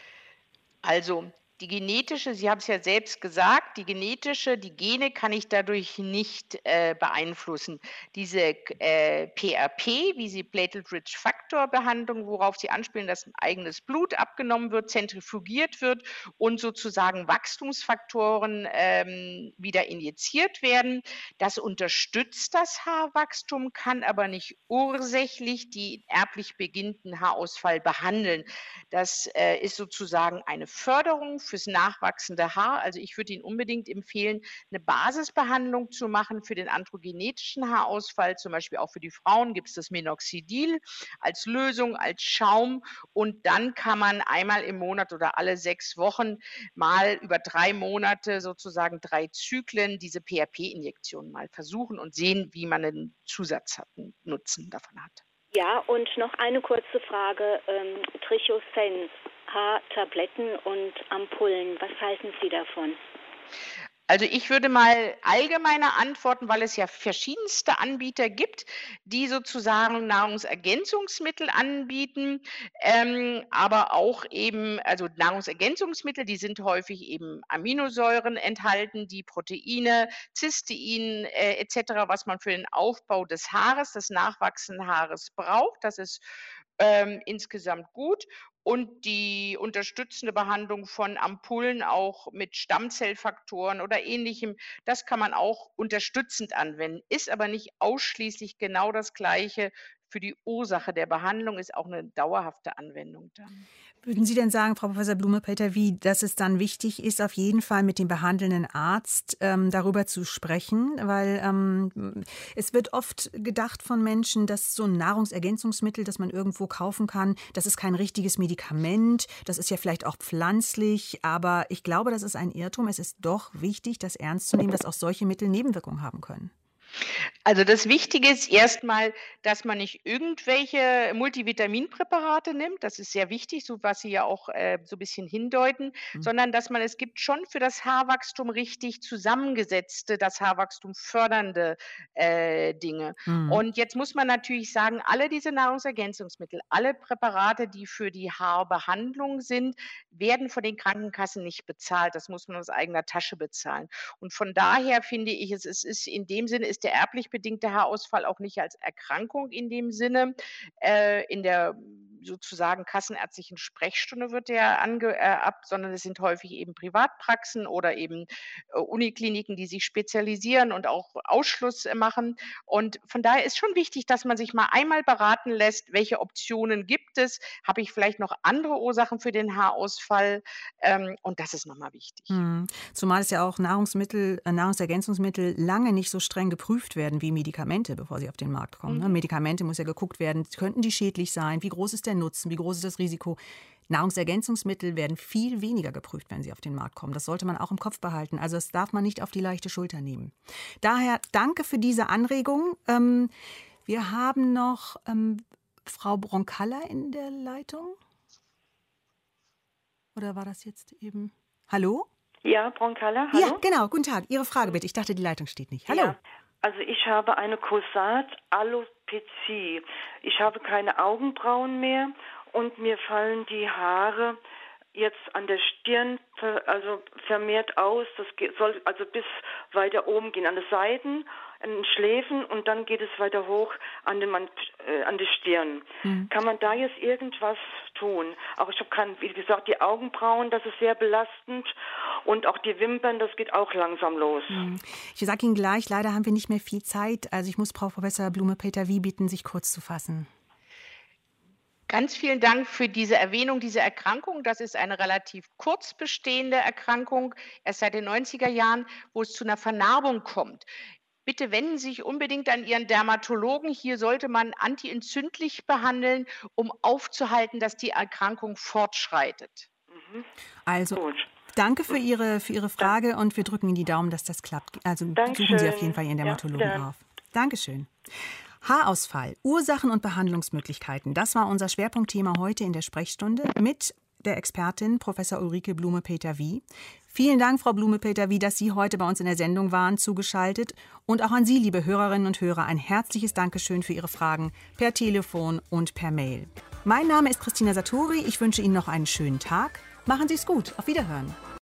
[0.81, 1.29] Also,
[1.59, 5.97] die genetische, Sie haben es ja selbst gesagt, die genetische, die Gene kann ich dadurch
[5.97, 7.79] nicht äh, beeinflussen.
[8.15, 14.13] Diese äh, PRP, wie sie Platelet-Rich Factor Behandlung, worauf Sie anspielen, dass ein eigenes Blut
[14.19, 16.03] abgenommen wird, zentrifugiert wird
[16.37, 21.01] und sozusagen Wachstumsfaktoren ähm, wieder injiziert werden.
[21.39, 28.43] Das unterstützt das Haarwachstum, kann aber nicht ursächlich die erblich beginnenden Haarausfall behandeln.
[28.91, 32.81] Das äh, ist sozusagen eine Förderung fürs nachwachsende Haar.
[32.81, 34.41] Also ich würde Ihnen unbedingt empfehlen,
[34.71, 38.35] eine Basisbehandlung zu machen für den androgenetischen Haarausfall.
[38.35, 40.79] Zum Beispiel auch für die Frauen gibt es das Minoxidil
[41.19, 42.83] als Lösung, als Schaum.
[43.13, 46.37] Und dann kann man einmal im Monat oder alle sechs Wochen
[46.75, 52.85] mal über drei Monate sozusagen drei Zyklen diese PRP-Injektion mal versuchen und sehen, wie man
[52.85, 55.23] einen Zusatznutzen davon hat.
[55.55, 57.61] Ja, und noch eine kurze Frage.
[57.67, 59.09] Ähm, Trichosens,
[59.47, 62.95] Haartabletten und Ampullen, was halten Sie davon?
[64.09, 68.65] Also ich würde mal allgemeiner antworten, weil es ja verschiedenste Anbieter gibt,
[69.03, 72.41] die sozusagen Nahrungsergänzungsmittel anbieten,
[72.79, 81.25] ähm, aber auch eben, also Nahrungsergänzungsmittel, die sind häufig eben Aminosäuren enthalten, die Proteine, Cystein
[81.25, 85.79] äh, etc., was man für den Aufbau des Haares, des nachwachsenden Haares braucht.
[85.81, 86.23] Das ist
[86.79, 88.23] ähm, insgesamt gut
[88.67, 95.71] und die unterstützende Behandlung von Ampullen auch mit Stammzellfaktoren oder ähnlichem, das kann man auch
[95.77, 99.71] unterstützend anwenden, ist aber nicht ausschließlich genau das Gleiche
[100.09, 103.67] für die Ursache der Behandlung, ist auch eine dauerhafte Anwendung dann.
[104.07, 107.61] Würden Sie denn sagen, Frau Professor Blume-Peter, wie, dass es dann wichtig ist, auf jeden
[107.61, 110.93] Fall mit dem behandelnden Arzt ähm, darüber zu sprechen?
[111.03, 112.23] Weil ähm,
[112.55, 117.35] es wird oft gedacht von Menschen, dass so ein Nahrungsergänzungsmittel, das man irgendwo kaufen kann,
[117.51, 122.23] das ist kein richtiges Medikament, das ist ja vielleicht auch pflanzlich, aber ich glaube, das
[122.23, 122.87] ist ein Irrtum.
[122.87, 126.51] Es ist doch wichtig, das ernst zu nehmen, dass auch solche Mittel Nebenwirkungen haben können.
[127.47, 132.83] Also das Wichtige ist erstmal, dass man nicht irgendwelche Multivitaminpräparate nimmt.
[132.83, 136.21] Das ist sehr wichtig, so was Sie ja auch äh, so ein bisschen hindeuten, mhm.
[136.21, 141.77] sondern dass man es gibt schon für das Haarwachstum richtig zusammengesetzte, das Haarwachstum fördernde
[142.15, 143.15] äh, Dinge.
[143.25, 143.49] Mhm.
[143.53, 149.39] Und jetzt muss man natürlich sagen, alle diese Nahrungsergänzungsmittel, alle Präparate, die für die Haarbehandlung
[149.39, 149.77] sind,
[150.11, 152.13] werden von den Krankenkassen nicht bezahlt.
[152.13, 153.87] Das muss man aus eigener Tasche bezahlen.
[154.19, 157.71] Und von daher finde ich, es, es ist in dem Sinne ist der erblich bedingte
[157.71, 160.33] Haarausfall auch nicht als Erkrankung in dem Sinne.
[160.81, 161.75] Äh, in der
[162.27, 167.95] sozusagen kassenärztlichen Sprechstunde wird der ange, äh, ab, sondern es sind häufig eben Privatpraxen oder
[167.97, 168.25] eben
[168.73, 172.35] äh, Unikliniken, die sich spezialisieren und auch Ausschluss äh, machen.
[172.65, 176.85] Und von daher ist schon wichtig, dass man sich mal einmal beraten lässt, welche Optionen
[176.85, 180.43] gibt es, habe ich vielleicht noch andere Ursachen für den Haarausfall
[180.81, 182.29] ähm, und das ist nochmal wichtig.
[182.29, 182.67] Mhm.
[182.93, 187.95] Zumal es ja auch Nahrungsmittel, äh, Nahrungsergänzungsmittel lange nicht so streng geprüft werden wie Medikamente,
[187.95, 188.99] bevor sie auf den Markt kommen.
[188.99, 189.07] Ne?
[189.07, 189.13] Mhm.
[189.13, 192.55] Medikamente muss ja geguckt werden, könnten die schädlich sein, wie groß ist der Nutzen, wie
[192.55, 193.37] groß ist das Risiko.
[193.89, 197.13] Nahrungsergänzungsmittel werden viel weniger geprüft, wenn sie auf den Markt kommen.
[197.13, 198.37] Das sollte man auch im Kopf behalten.
[198.37, 200.31] Also das darf man nicht auf die leichte Schulter nehmen.
[200.81, 202.75] Daher danke für diese Anregung.
[202.87, 203.29] Ähm,
[203.85, 205.37] wir haben noch ähm,
[205.85, 207.95] Frau Broncalla in der Leitung.
[210.15, 211.31] Oder war das jetzt eben?
[211.69, 212.07] Hallo?
[212.43, 213.45] Ja, Broncalla, hallo?
[213.45, 213.87] Ja, genau.
[213.87, 214.25] Guten Tag.
[214.29, 214.85] Ihre Frage bitte.
[214.85, 215.87] Ich dachte, die Leitung steht nicht.
[215.89, 216.01] Hallo.
[216.01, 216.17] Ja,
[216.61, 219.83] also ich habe eine Corsat Alopecie.
[220.21, 222.09] Ich habe keine Augenbrauen mehr
[222.53, 224.37] und mir fallen die Haare
[224.93, 226.19] jetzt an der Stirn
[226.65, 228.07] also vermehrt aus.
[228.17, 228.25] Das
[228.57, 229.25] soll also bis
[229.73, 231.25] weiter oben gehen, an den Seiten,
[231.61, 235.81] an den Schläfen und dann geht es weiter hoch an, den, äh, an die Stirn.
[236.03, 236.29] Mhm.
[236.29, 237.57] Kann man da jetzt irgendwas
[237.95, 238.25] tun?
[238.57, 241.67] Auch ich habe kein, wie gesagt, die Augenbrauen, das ist sehr belastend
[242.25, 244.43] und auch die Wimpern, das geht auch langsam los.
[244.49, 244.79] Mhm.
[245.15, 247.31] Ich sage Ihnen gleich, leider haben wir nicht mehr viel Zeit.
[247.31, 250.27] Also ich muss Frau Professor Blume-Peter Wie bitten, sich kurz zu fassen.
[251.89, 254.43] Ganz vielen Dank für diese Erwähnung dieser Erkrankung.
[254.43, 257.33] Das ist eine relativ kurz bestehende Erkrankung,
[257.63, 260.65] erst seit den 90er Jahren, wo es zu einer Vernarbung kommt.
[261.27, 263.69] Bitte wenden Sie sich unbedingt an Ihren Dermatologen.
[263.69, 266.25] Hier sollte man antientzündlich behandeln,
[266.55, 269.67] um aufzuhalten, dass die Erkrankung fortschreitet.
[269.89, 270.23] Mhm.
[270.63, 270.95] Also.
[270.95, 271.15] Gut.
[271.55, 274.79] Danke für Ihre, für Ihre Frage und wir drücken Ihnen die Daumen, dass das klappt.
[274.85, 275.47] Also Dankeschön.
[275.47, 276.95] suchen Sie auf jeden Fall Ihren Dermatologen ja, auf.
[277.33, 277.87] Dankeschön.
[278.61, 281.13] Haarausfall, Ursachen und Behandlungsmöglichkeiten.
[281.13, 283.93] Das war unser Schwerpunktthema heute in der Sprechstunde mit
[284.25, 286.61] der Expertin Professor Ulrike Blume-Peter Wie.
[287.07, 290.73] Vielen Dank, Frau Blume-Peter Wie, dass Sie heute bei uns in der Sendung waren, zugeschaltet.
[291.05, 294.93] Und auch an Sie, liebe Hörerinnen und Hörer, ein herzliches Dankeschön für Ihre Fragen per
[294.93, 296.47] Telefon und per Mail.
[296.83, 298.19] Mein Name ist Christina Saturi.
[298.19, 299.79] Ich wünsche Ihnen noch einen schönen Tag.
[300.05, 300.73] Machen Sie es gut.
[300.77, 301.33] Auf Wiederhören.